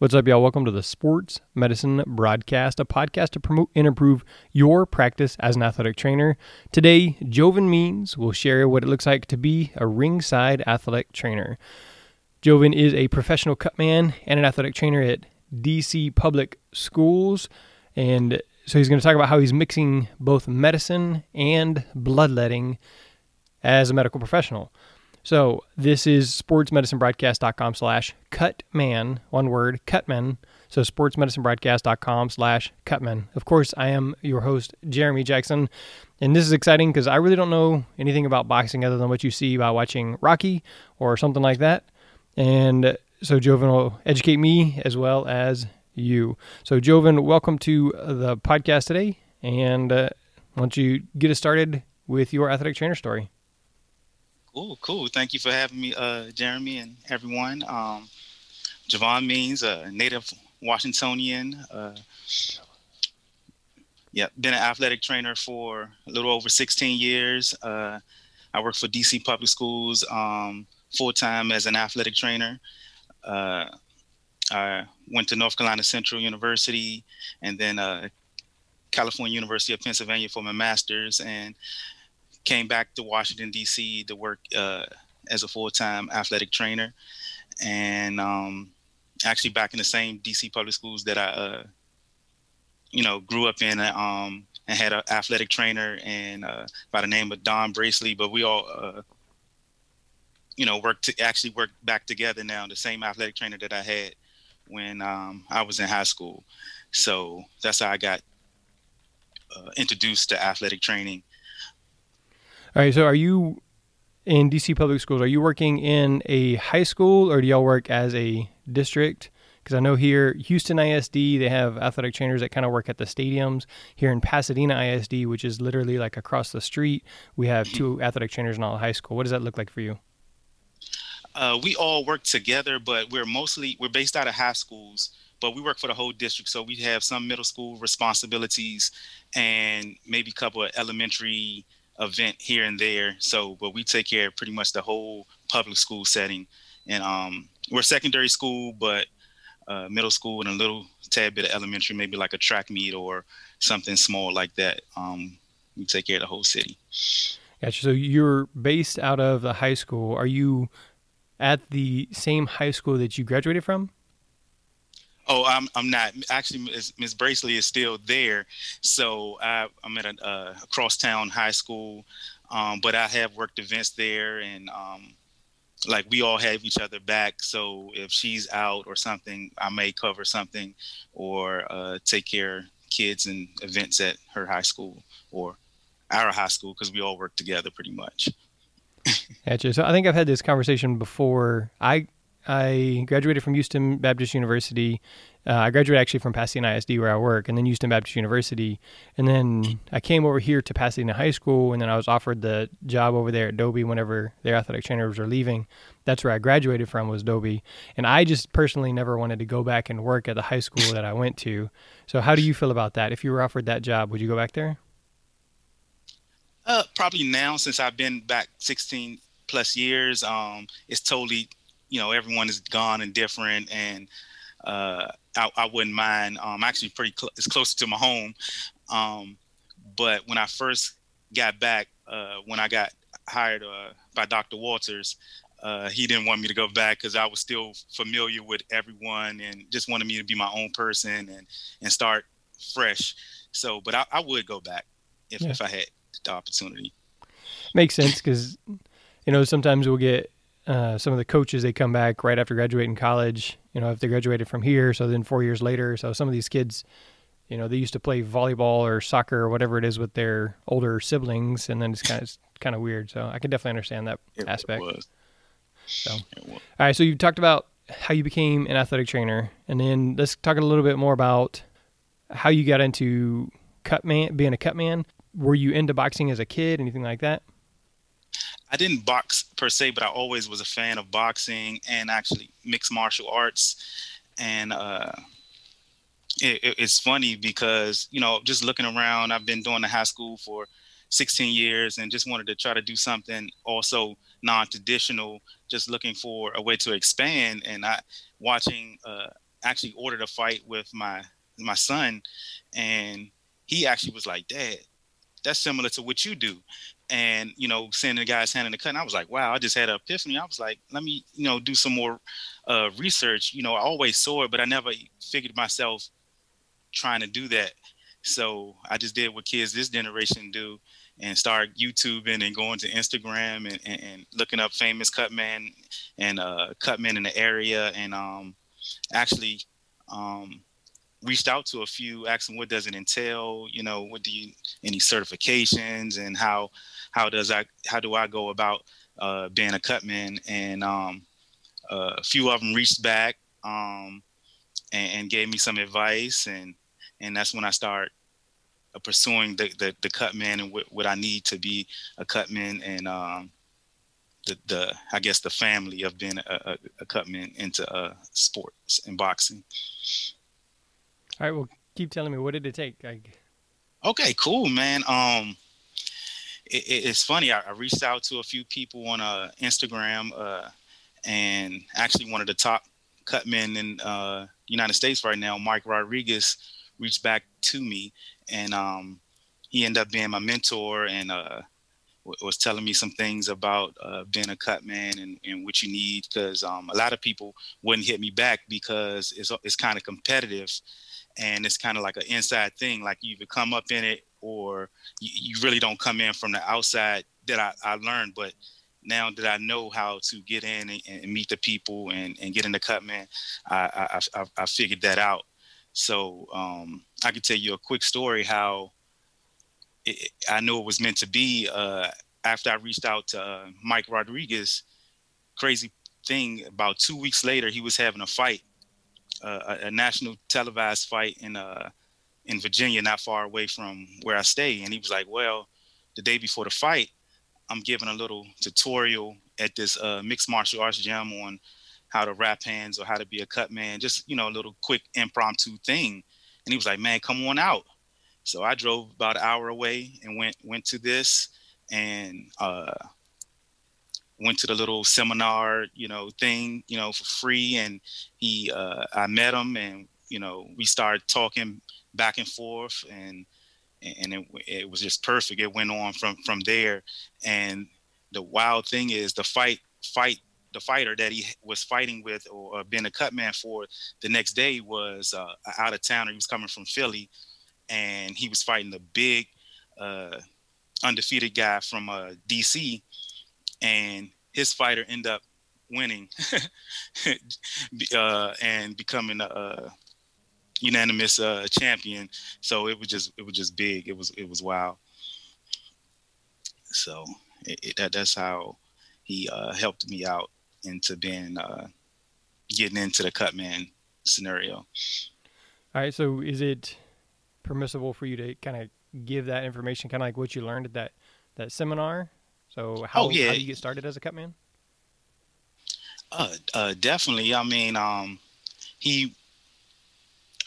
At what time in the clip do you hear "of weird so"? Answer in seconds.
262.76-263.28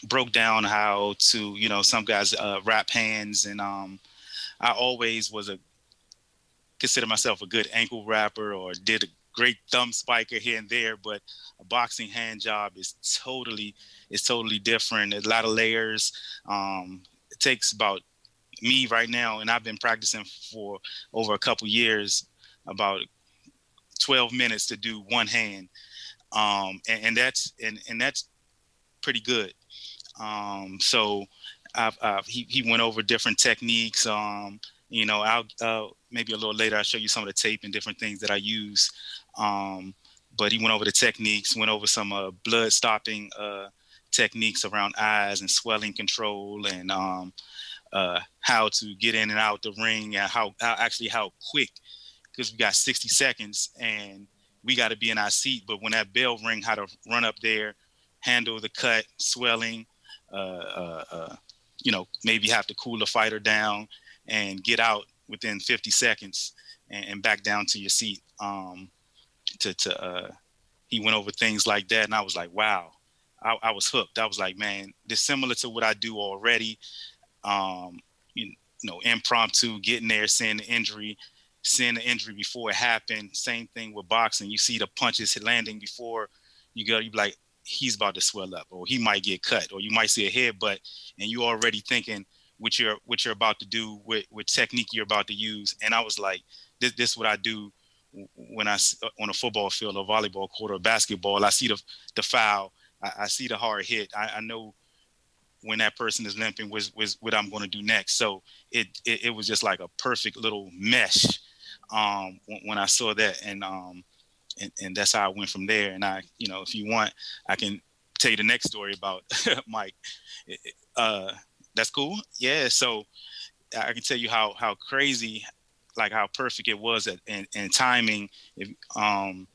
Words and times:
broke 0.06 0.30
down 0.30 0.64
how 0.64 1.14
to, 1.18 1.54
you 1.56 1.68
know, 1.68 1.80
some 1.80 2.04
guys 2.04 2.34
uh, 2.34 2.60
wrap 2.64 2.90
hands, 2.90 3.46
and 3.46 3.60
um, 3.60 3.98
I 4.60 4.72
always 4.72 5.32
was 5.32 5.48
a 5.48 5.58
consider 6.78 7.06
myself 7.06 7.40
a 7.40 7.46
good 7.46 7.68
ankle 7.72 8.04
wrapper 8.04 8.52
or 8.52 8.72
did 8.72 9.04
a 9.04 9.06
great 9.34 9.56
thumb 9.70 9.92
spiker 9.92 10.36
here 10.36 10.58
and 10.58 10.68
there, 10.68 10.96
but 10.96 11.20
a 11.60 11.64
boxing 11.64 12.08
hand 12.08 12.40
job 12.40 12.72
is 12.76 12.94
totally 13.22 13.74
is 14.10 14.22
totally 14.22 14.58
different. 14.58 15.14
A 15.14 15.28
lot 15.28 15.44
of 15.44 15.50
layers. 15.50 16.12
Um, 16.48 17.02
it 17.30 17.40
takes 17.40 17.72
about 17.72 18.00
me 18.62 18.86
right 18.86 19.08
now, 19.08 19.40
and 19.40 19.50
I've 19.50 19.64
been 19.64 19.78
practicing 19.78 20.24
for 20.52 20.78
over 21.12 21.34
a 21.34 21.38
couple 21.38 21.66
years, 21.66 22.26
about 22.66 23.00
12 24.00 24.32
minutes 24.32 24.66
to 24.66 24.76
do 24.76 25.00
one 25.08 25.26
hand, 25.26 25.68
um, 26.32 26.80
and, 26.88 27.04
and, 27.04 27.16
that's 27.16 27.52
and 27.62 27.80
and 27.88 28.00
that's 28.00 28.28
pretty 29.02 29.20
good. 29.20 29.52
Um, 30.20 30.78
so 30.80 31.24
I've, 31.74 31.98
I've, 32.00 32.26
he 32.26 32.46
he 32.48 32.68
went 32.68 32.82
over 32.82 33.02
different 33.02 33.38
techniques. 33.38 34.06
Um, 34.06 34.60
you 34.88 35.06
know, 35.06 35.22
I'll 35.22 35.44
uh, 35.60 35.88
maybe 36.10 36.32
a 36.32 36.36
little 36.36 36.54
later 36.54 36.76
I'll 36.76 36.84
show 36.84 36.98
you 36.98 37.08
some 37.08 37.22
of 37.22 37.26
the 37.26 37.32
tape 37.32 37.60
and 37.64 37.72
different 37.72 37.98
things 37.98 38.20
that 38.20 38.30
I 38.30 38.36
use. 38.36 38.90
Um, 39.36 39.94
but 40.36 40.52
he 40.52 40.58
went 40.58 40.74
over 40.74 40.84
the 40.84 40.92
techniques, 40.92 41.56
went 41.56 41.70
over 41.70 41.86
some 41.86 42.12
uh, 42.12 42.30
blood 42.44 42.72
stopping 42.72 43.30
uh, 43.38 43.68
techniques 44.10 44.64
around 44.64 44.94
eyes 44.98 45.40
and 45.40 45.50
swelling 45.50 45.92
control 45.92 46.66
and 46.66 46.90
um, 46.90 47.32
uh, 47.92 48.20
how 48.40 48.68
to 48.68 48.94
get 48.96 49.14
in 49.14 49.30
and 49.30 49.38
out 49.38 49.62
the 49.62 49.72
ring 49.82 50.16
and 50.16 50.30
how, 50.30 50.54
how 50.60 50.74
actually 50.78 51.08
how 51.08 51.32
quick 51.50 51.70
because 52.30 52.50
we 52.50 52.58
got 52.58 52.74
60 52.74 53.08
seconds 53.08 53.70
and 53.78 54.26
we 54.64 54.74
got 54.74 54.88
to 54.88 54.96
be 54.96 55.10
in 55.10 55.18
our 55.18 55.30
seat. 55.30 55.64
But 55.66 55.82
when 55.82 55.92
that 55.92 56.12
bell 56.12 56.38
ring, 56.44 56.62
how 56.62 56.74
to 56.74 56.86
run 57.08 57.24
up 57.24 57.36
there, 57.42 57.74
handle 58.20 58.58
the 58.58 58.68
cut, 58.70 59.04
swelling, 59.18 59.86
uh, 60.32 60.36
uh, 60.36 61.04
uh, 61.12 61.36
you 61.82 61.92
know, 61.92 62.08
maybe 62.24 62.48
have 62.48 62.66
to 62.66 62.74
cool 62.74 62.98
the 62.98 63.06
fighter 63.06 63.38
down 63.38 63.86
and 64.26 64.64
get 64.64 64.80
out 64.80 65.04
within 65.28 65.60
50 65.60 65.90
seconds 65.90 66.54
and, 66.90 67.04
and 67.04 67.22
back 67.22 67.42
down 67.42 67.66
to 67.66 67.78
your 67.78 67.90
seat. 67.90 68.22
Um, 68.40 68.90
to 69.64 69.74
to 69.74 70.02
uh, 70.02 70.28
he 70.86 71.00
went 71.00 71.16
over 71.16 71.30
things 71.30 71.66
like 71.66 71.88
that, 71.88 72.04
and 72.04 72.14
I 72.14 72.20
was 72.20 72.36
like, 72.36 72.52
wow, 72.52 72.92
I, 73.42 73.56
I 73.62 73.70
was 73.72 73.88
hooked. 73.88 74.18
I 74.18 74.26
was 74.26 74.38
like, 74.38 74.56
man, 74.56 74.92
this 75.06 75.20
similar 75.20 75.54
to 75.56 75.68
what 75.68 75.84
I 75.84 75.94
do 75.94 76.18
already. 76.18 76.78
Um, 77.42 77.98
you, 78.34 78.52
know, 78.84 79.00
impromptu, 79.00 79.80
getting 79.80 80.08
there, 80.08 80.26
seeing 80.26 80.58
the 80.58 80.64
injury, 80.64 81.16
seeing 81.62 81.94
the 81.94 82.02
injury 82.02 82.34
before 82.34 82.68
it 82.70 82.76
happened. 82.76 83.30
Same 83.32 83.66
thing 83.74 83.94
with 83.94 84.08
boxing. 84.08 84.50
You 84.50 84.58
see 84.58 84.76
the 84.76 84.86
punches 84.96 85.42
landing 85.42 85.78
before 85.78 86.28
you 86.74 86.86
go. 86.86 86.98
You 86.98 87.10
be 87.10 87.16
like, 87.16 87.36
he's 87.64 87.96
about 87.96 88.14
to 88.14 88.20
swell 88.20 88.54
up 88.54 88.66
or 88.70 88.84
he 88.86 88.98
might 88.98 89.22
get 89.22 89.42
cut 89.42 89.72
or 89.72 89.80
you 89.80 89.90
might 89.90 90.10
see 90.10 90.26
a 90.26 90.30
headbutt 90.30 90.78
and 91.18 91.30
you 91.30 91.42
already 91.42 91.80
thinking 91.80 92.24
what 92.58 92.78
you're 92.78 92.96
what 93.06 93.24
you're 93.24 93.32
about 93.32 93.58
to 93.58 93.66
do 93.66 94.00
with 94.04 94.26
what 94.30 94.46
technique 94.46 94.88
you're 94.92 95.04
about 95.04 95.26
to 95.26 95.32
use 95.32 95.74
and 95.82 95.94
i 95.94 96.00
was 96.00 96.18
like 96.18 96.42
this 96.80 96.92
this 96.92 97.10
is 97.10 97.16
what 97.16 97.26
i 97.26 97.36
do 97.36 97.72
when 98.36 98.68
i 98.68 98.76
on 99.20 99.30
a 99.30 99.34
football 99.34 99.70
field 99.70 99.96
or 99.96 100.06
volleyball 100.06 100.48
court 100.50 100.72
or 100.72 100.78
basketball 100.78 101.44
i 101.44 101.50
see 101.50 101.68
the 101.68 101.80
the 102.14 102.22
foul 102.22 102.72
i, 103.02 103.10
I 103.20 103.26
see 103.26 103.48
the 103.48 103.56
hard 103.56 103.84
hit 103.84 104.12
I, 104.16 104.34
I, 104.36 104.40
know 104.40 104.74
when 105.62 105.78
that 105.78 105.96
person 105.96 106.26
is 106.26 106.38
limping 106.38 106.70
was 106.70 106.94
was 106.94 107.16
what 107.20 107.34
i'm 107.34 107.50
going 107.50 107.62
to 107.62 107.68
do 107.68 107.82
next 107.82 108.16
so 108.16 108.42
it, 108.70 108.86
it, 109.04 109.26
it 109.26 109.30
was 109.30 109.46
just 109.46 109.62
like 109.62 109.80
a 109.80 109.88
perfect 109.98 110.36
little 110.36 110.70
mesh 110.72 111.26
um 111.92 112.38
when, 112.46 112.60
when 112.64 112.78
i 112.78 112.86
saw 112.86 113.14
that 113.14 113.40
and 113.44 113.64
um 113.64 114.04
and, 114.60 114.72
and 114.82 114.96
that's 114.96 115.12
how 115.12 115.26
I 115.30 115.34
went 115.36 115.50
from 115.50 115.66
there. 115.66 115.92
And 115.92 116.04
I, 116.04 116.22
you 116.38 116.48
know, 116.48 116.62
if 116.62 116.74
you 116.74 116.90
want, 116.90 117.12
I 117.48 117.56
can 117.56 117.80
tell 118.18 118.30
you 118.30 118.36
the 118.36 118.42
next 118.42 118.66
story 118.66 118.94
about 118.96 119.22
Mike. 119.68 119.94
Uh, 120.96 121.32
that's 121.74 121.90
cool. 121.90 122.18
Yeah. 122.38 122.68
So 122.68 123.04
I 123.76 123.92
can 123.92 124.02
tell 124.02 124.16
you 124.16 124.30
how 124.30 124.54
how 124.56 124.74
crazy, 124.74 125.44
like 125.96 126.12
how 126.12 126.26
perfect 126.34 126.68
it 126.68 126.78
was 126.78 127.06
at 127.06 127.20
and, 127.26 127.46
and 127.54 127.72
timing. 127.72 128.28
If, 128.56 128.68
um, 128.96 129.46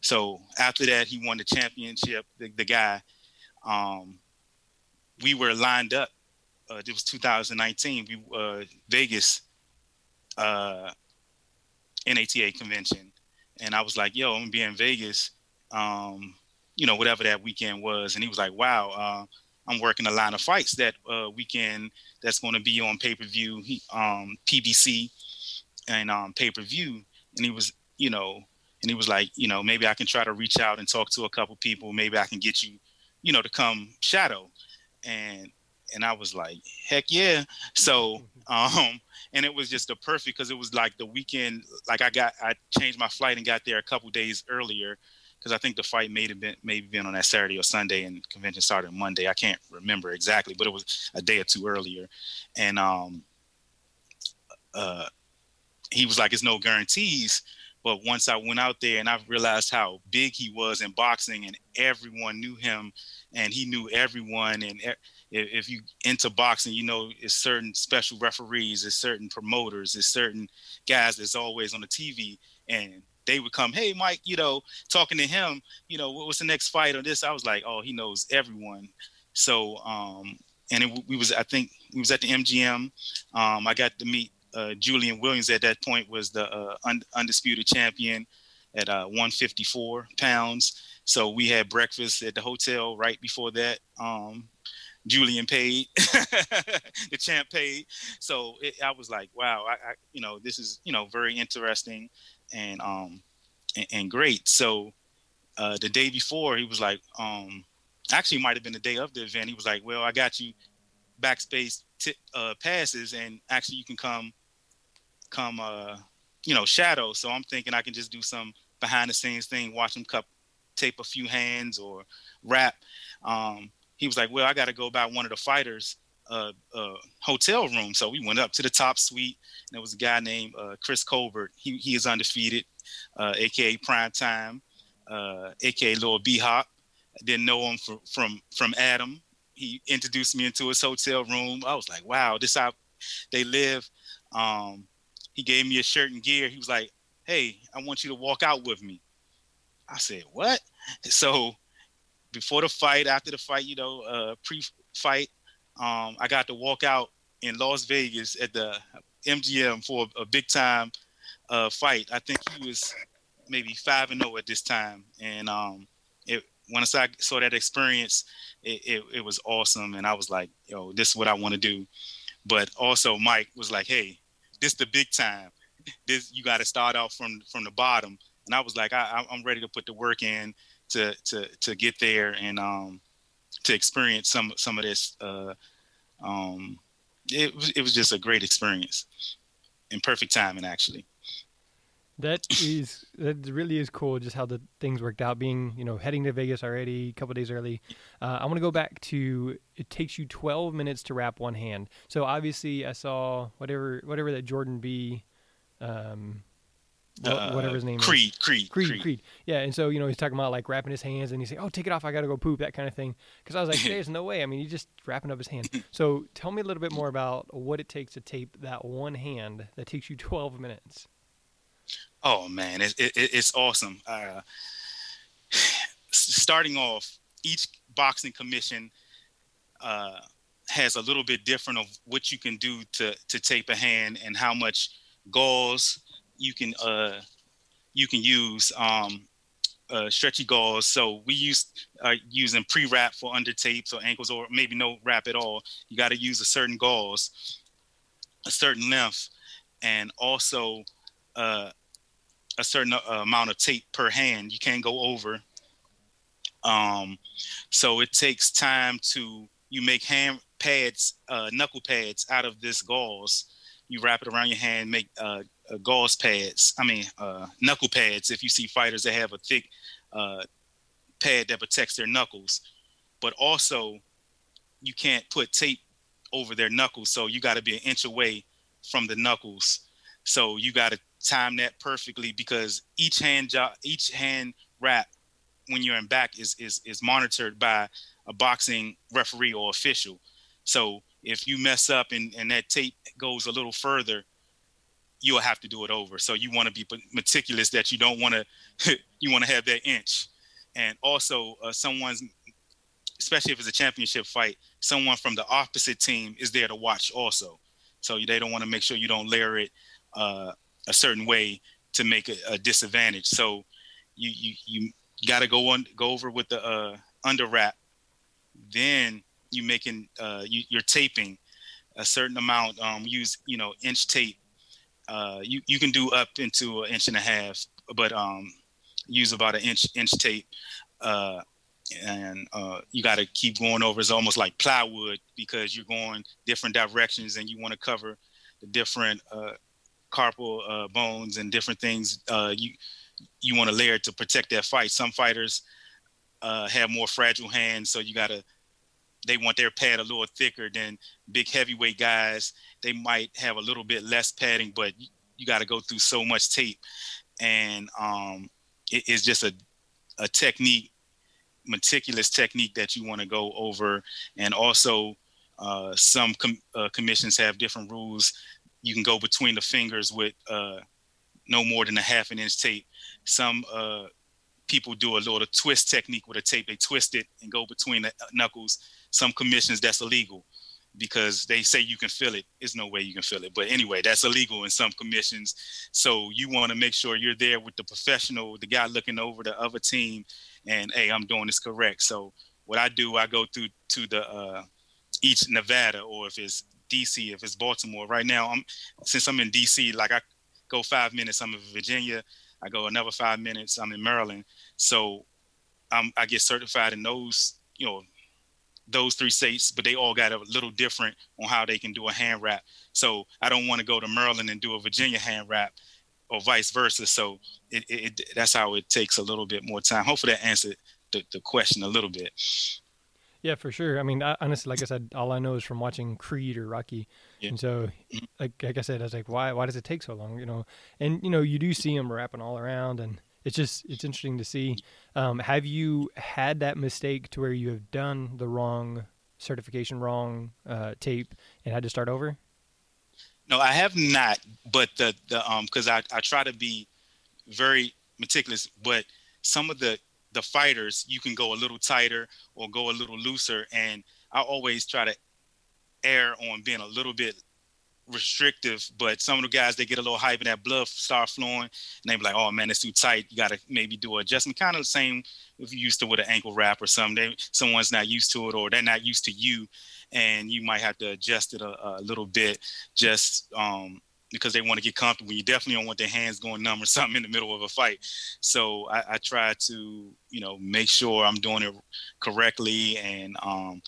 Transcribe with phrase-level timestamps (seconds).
[0.00, 2.24] so after that, he won the championship.
[2.38, 3.02] The, the guy,
[3.64, 4.18] um,
[5.22, 6.10] we were lined up.
[6.70, 8.06] Uh, it was 2019.
[8.08, 9.42] We uh, Vegas
[10.36, 10.90] uh,
[12.06, 13.10] NATA convention,
[13.60, 15.30] and I was like, "Yo, I'm gonna be in Vegas,
[15.72, 16.34] um,
[16.76, 19.26] you know, whatever that weekend was." And he was like, "Wow, uh,
[19.68, 21.90] I'm working a line of fights that uh, weekend
[22.22, 23.62] that's going to be on pay per view,
[23.92, 25.10] um, PBC,
[25.88, 27.02] and um, pay per view."
[27.36, 28.42] And he was, you know,
[28.82, 31.10] and he was like, you know, maybe I can try to reach out and talk
[31.10, 31.92] to a couple people.
[31.92, 32.78] Maybe I can get you,
[33.22, 34.50] you know, to come shadow.
[35.04, 35.50] And
[35.94, 37.44] and I was like, heck yeah.
[37.74, 39.00] So um,
[39.32, 41.64] and it was just a perfect because it was like the weekend.
[41.88, 44.96] Like I got, I changed my flight and got there a couple days earlier
[45.38, 48.04] because I think the fight may have been maybe been on that Saturday or Sunday,
[48.04, 49.28] and convention started Monday.
[49.28, 52.08] I can't remember exactly, but it was a day or two earlier,
[52.56, 53.22] and um,
[54.74, 55.06] uh,
[55.90, 57.42] he was like, "It's no guarantees."
[57.84, 61.46] But once I went out there and I realized how big he was in boxing,
[61.46, 62.92] and everyone knew him,
[63.32, 64.80] and he knew everyone, and
[65.30, 70.48] if, you into boxing, you know it's certain special referees, it's certain promoters, it's certain
[70.88, 75.18] guys that's always on the TV, and they would come, hey Mike, you know, talking
[75.18, 77.22] to him, you know, what was the next fight or this?
[77.22, 78.88] I was like, oh, he knows everyone.
[79.34, 80.38] So, um,
[80.72, 82.90] and it, we was, I think, we was at the MGM.
[83.34, 87.02] Um, I got to meet uh, Julian Williams at that point was the uh, un-
[87.14, 88.26] undisputed champion
[88.74, 90.82] at uh, 154 pounds.
[91.04, 93.80] So we had breakfast at the hotel right before that.
[93.98, 94.48] Um,
[95.06, 97.86] Julian paid, the champ paid.
[98.20, 101.34] So it, I was like, wow, I, I, you know, this is, you know, very
[101.34, 102.10] interesting
[102.52, 103.22] and, um,
[103.76, 104.46] and, and great.
[104.48, 104.92] So,
[105.56, 107.64] uh, the day before he was like, um,
[108.12, 109.48] actually might have been the day of the event.
[109.48, 110.52] He was like, well, I got you
[111.20, 114.32] backspace t- uh, passes and actually you can come,
[115.30, 115.96] come, uh,
[116.44, 117.12] you know, shadow.
[117.12, 120.24] So I'm thinking I can just do some behind the scenes thing, watch him cup
[120.76, 122.04] tape a few hands or
[122.44, 122.74] wrap.
[123.24, 125.96] Um, he was like, well, I got to go by one of the fighters'
[126.30, 127.94] uh, uh, hotel room.
[127.94, 129.36] So we went up to the top suite,
[129.68, 131.50] and there was a guy named uh, Chris Colbert.
[131.56, 132.64] He, he is undefeated,
[133.18, 134.62] aka uh, Prime Time,
[135.62, 136.66] aka uh, Lord B Hop.
[137.24, 139.20] Didn't know him from, from from Adam.
[139.54, 141.64] He introduced me into his hotel room.
[141.66, 142.70] I was like, wow, this how
[143.32, 143.88] they live.
[144.30, 144.84] Um,
[145.38, 146.48] he gave me a shirt and gear.
[146.48, 146.90] He was like,
[147.22, 149.00] hey, I want you to walk out with me.
[149.88, 150.58] I said, what?
[151.04, 151.52] So
[152.32, 155.28] before the fight, after the fight, you know, uh, pre-fight,
[155.78, 158.78] um, I got to walk out in Las Vegas at the
[159.28, 160.90] MGM for a, a big time
[161.50, 162.08] uh, fight.
[162.12, 162.92] I think he was
[163.48, 165.86] maybe five and zero oh at this time, and um,
[166.26, 168.24] it, once I saw that experience,
[168.64, 171.54] it, it, it was awesome, and I was like, yo, this is what I want
[171.54, 171.86] to do.
[172.44, 174.18] But also, Mike was like, hey,
[174.60, 175.50] this the big time.
[176.06, 179.24] This you got to start off from from the bottom, and I was like, I,
[179.30, 180.54] I'm ready to put the work in
[180.90, 183.00] to to to get there and um,
[183.64, 185.16] to experience some some of this.
[185.20, 185.54] Uh,
[186.22, 186.78] um,
[187.30, 189.06] it was it was just a great experience,
[189.90, 191.06] in perfect timing actually.
[192.20, 194.18] That is that really is cool.
[194.18, 195.38] Just how the things worked out.
[195.38, 197.80] Being you know heading to Vegas already a couple days early.
[198.20, 201.54] Uh, I want to go back to it takes you 12 minutes to wrap one
[201.54, 201.88] hand.
[202.08, 205.24] So obviously I saw whatever whatever that Jordan B.
[205.80, 206.42] Um,
[207.24, 208.38] uh, whatever his name Creed, is.
[208.38, 209.22] Creed, Creed, Creed, Creed.
[209.46, 211.60] Yeah, and so you know he's talking about like wrapping his hands, and he's like,
[211.60, 213.14] "Oh, take it off, I gotta go poop," that kind of thing.
[213.42, 215.68] Because I was like, "There's no way." I mean, he's just wrapping up his hand.
[215.90, 219.14] So tell me a little bit more about what it takes to tape that one
[219.14, 221.08] hand that takes you 12 minutes.
[222.22, 224.00] Oh man, it, it, it's awesome.
[224.06, 224.40] Uh,
[226.10, 228.90] starting off, each boxing commission
[229.80, 230.18] uh,
[230.68, 234.18] has a little bit different of what you can do to to tape a hand
[234.24, 234.90] and how much
[235.30, 236.00] gauze
[236.36, 237.20] you can uh,
[237.94, 239.26] you can use um,
[239.90, 240.86] uh, stretchy gauze.
[240.86, 241.66] So we use
[242.02, 245.62] uh, using pre-wrap for under tapes or ankles, or maybe no wrap at all.
[245.88, 247.60] You got to use a certain gauze,
[248.46, 249.28] a certain length,
[249.82, 250.84] and also
[251.36, 251.70] uh,
[252.58, 254.52] a certain uh, amount of tape per hand.
[254.52, 255.40] You can't go over.
[256.64, 257.18] Um,
[257.70, 262.82] so it takes time to you make hand pads, uh, knuckle pads out of this
[262.82, 263.46] gauze.
[263.88, 266.74] You wrap it around your hand, make uh, uh, gauze pads.
[266.78, 268.30] I mean, uh, knuckle pads.
[268.30, 269.68] If you see fighters that have a thick
[270.12, 270.42] uh,
[271.20, 272.60] pad that protects their knuckles,
[273.20, 273.98] but also
[274.82, 275.80] you can't put tape
[276.32, 278.44] over their knuckles, so you got to be an inch away
[278.90, 279.80] from the knuckles.
[280.24, 280.98] So you got to
[281.28, 285.06] time that perfectly because each hand job, each hand wrap
[285.68, 287.88] when you're in back is is is monitored by
[288.26, 290.20] a boxing referee or official.
[290.64, 294.24] So if you mess up and, and that tape goes a little further,
[295.20, 296.18] you'll have to do it over.
[296.18, 299.64] So you want to be meticulous that you don't want to you want to have
[299.66, 300.28] that inch.
[300.76, 302.22] And also uh, someone's
[303.20, 307.10] especially if it's a championship fight, someone from the opposite team is there to watch
[307.10, 307.58] also.
[308.00, 309.70] So they don't want to make sure you don't layer it
[310.14, 310.52] uh,
[310.88, 311.60] a certain way
[311.92, 313.26] to make a, a disadvantage.
[313.26, 313.64] So
[314.16, 314.30] you
[314.66, 317.76] you you got to go on go over with the uh, under wrap.
[318.72, 321.38] Then you making uh, you, you're taping
[321.96, 322.78] a certain amount.
[322.80, 324.36] Um, use you know inch tape.
[325.08, 327.64] Uh, you you can do up into an inch and a half,
[327.96, 328.52] but um,
[329.06, 330.46] use about an inch inch tape.
[331.00, 331.40] Uh,
[332.04, 334.00] and uh, you got to keep going over.
[334.00, 338.18] It's almost like plywood because you're going different directions and you want to cover
[338.60, 339.52] the different uh,
[340.10, 342.22] carpal uh, bones and different things.
[342.28, 342.72] Uh, you
[343.40, 344.90] you want to layer to protect that fight.
[344.90, 345.62] Some fighters
[346.42, 348.44] uh, have more fragile hands, so you gotta.
[349.26, 350.96] They want their pad a little thicker than
[351.32, 352.52] big heavyweight guys.
[352.82, 355.98] They might have a little bit less padding, but you, you got to go through
[355.98, 356.78] so much tape,
[357.40, 358.48] and um,
[358.90, 359.52] it, it's just a
[360.18, 360.92] a technique,
[361.66, 364.02] meticulous technique that you want to go over,
[364.36, 365.14] and also.
[365.60, 368.32] Uh, some com- uh, commissions have different rules.
[368.82, 370.78] You can go between the fingers with uh,
[371.48, 372.86] no more than a half an inch tape.
[373.24, 374.04] Some uh,
[374.68, 376.66] people do a little twist technique with a tape.
[376.66, 378.78] They twist it and go between the knuckles.
[379.10, 380.44] Some commissions that's illegal
[380.96, 382.44] because they say you can feel it.
[382.60, 383.54] There's no way you can feel it.
[383.54, 385.54] But anyway, that's illegal in some commissions.
[385.92, 389.42] So you want to make sure you're there with the professional, the guy looking over
[389.42, 390.24] the other team,
[390.66, 392.02] and hey, I'm doing this correct.
[392.02, 392.32] So
[392.66, 394.62] what I do, I go through to the uh,
[395.22, 398.06] each Nevada, or if it's DC, if it's Baltimore.
[398.06, 398.64] Right now, I'm
[399.04, 400.20] since I'm in DC, like I
[400.68, 402.22] go five minutes, I'm in Virginia.
[402.62, 404.44] I go another five minutes, I'm in Maryland.
[404.76, 405.24] So
[405.92, 408.02] um, I get certified in those, you know,
[408.88, 412.08] those three states, but they all got a little different on how they can do
[412.08, 412.62] a hand wrap.
[412.92, 415.72] So I don't want to go to Maryland and do a Virginia hand wrap
[416.30, 417.06] or vice versa.
[417.06, 417.38] So
[417.70, 420.04] it, it, that's how it takes a little bit more time.
[420.04, 420.76] Hopefully that answered
[421.12, 422.32] the, the question a little bit.
[423.42, 424.00] Yeah, for sure.
[424.00, 426.66] I mean, I, honestly, like I said, all I know is from watching Creed or
[426.66, 427.06] Rocky,
[427.40, 427.50] yeah.
[427.50, 427.88] and so,
[428.40, 430.38] like, like I said, I was like, why, why does it take so long?
[430.38, 430.66] You know,
[430.98, 434.38] and you know, you do see them wrapping all around, and it's just, it's interesting
[434.38, 434.76] to see.
[435.14, 439.06] Um, have you had that mistake to where you have done the wrong
[439.38, 442.36] certification, wrong uh, tape, and had to start over?
[443.48, 444.40] No, I have not.
[444.70, 446.88] But the the um, because I I try to be
[447.46, 449.04] very meticulous, but
[449.42, 449.98] some of the
[450.32, 453.66] the fighters, you can go a little tighter or go a little looser.
[453.72, 455.16] And I always try to
[456.04, 457.34] err on being a little bit
[458.10, 461.28] restrictive, but some of the guys they get a little hype and that blood start
[461.28, 461.70] flowing, and
[462.06, 463.26] they be like, "Oh man, it's too tight.
[463.28, 465.22] You got to maybe do an adjustment." Kind of the same
[465.58, 467.14] if you used to with an ankle wrap or something.
[467.16, 469.66] They, someone's not used to it, or they're not used to you,
[470.12, 472.58] and you might have to adjust it a, a little bit.
[472.94, 475.32] Just um, because they want to get comfortable.
[475.32, 477.68] You definitely don't want their hands going numb or something in the middle of a
[477.68, 477.98] fight.
[478.40, 481.74] So I, I try to, you know, make sure I'm doing it
[482.20, 483.80] correctly and um,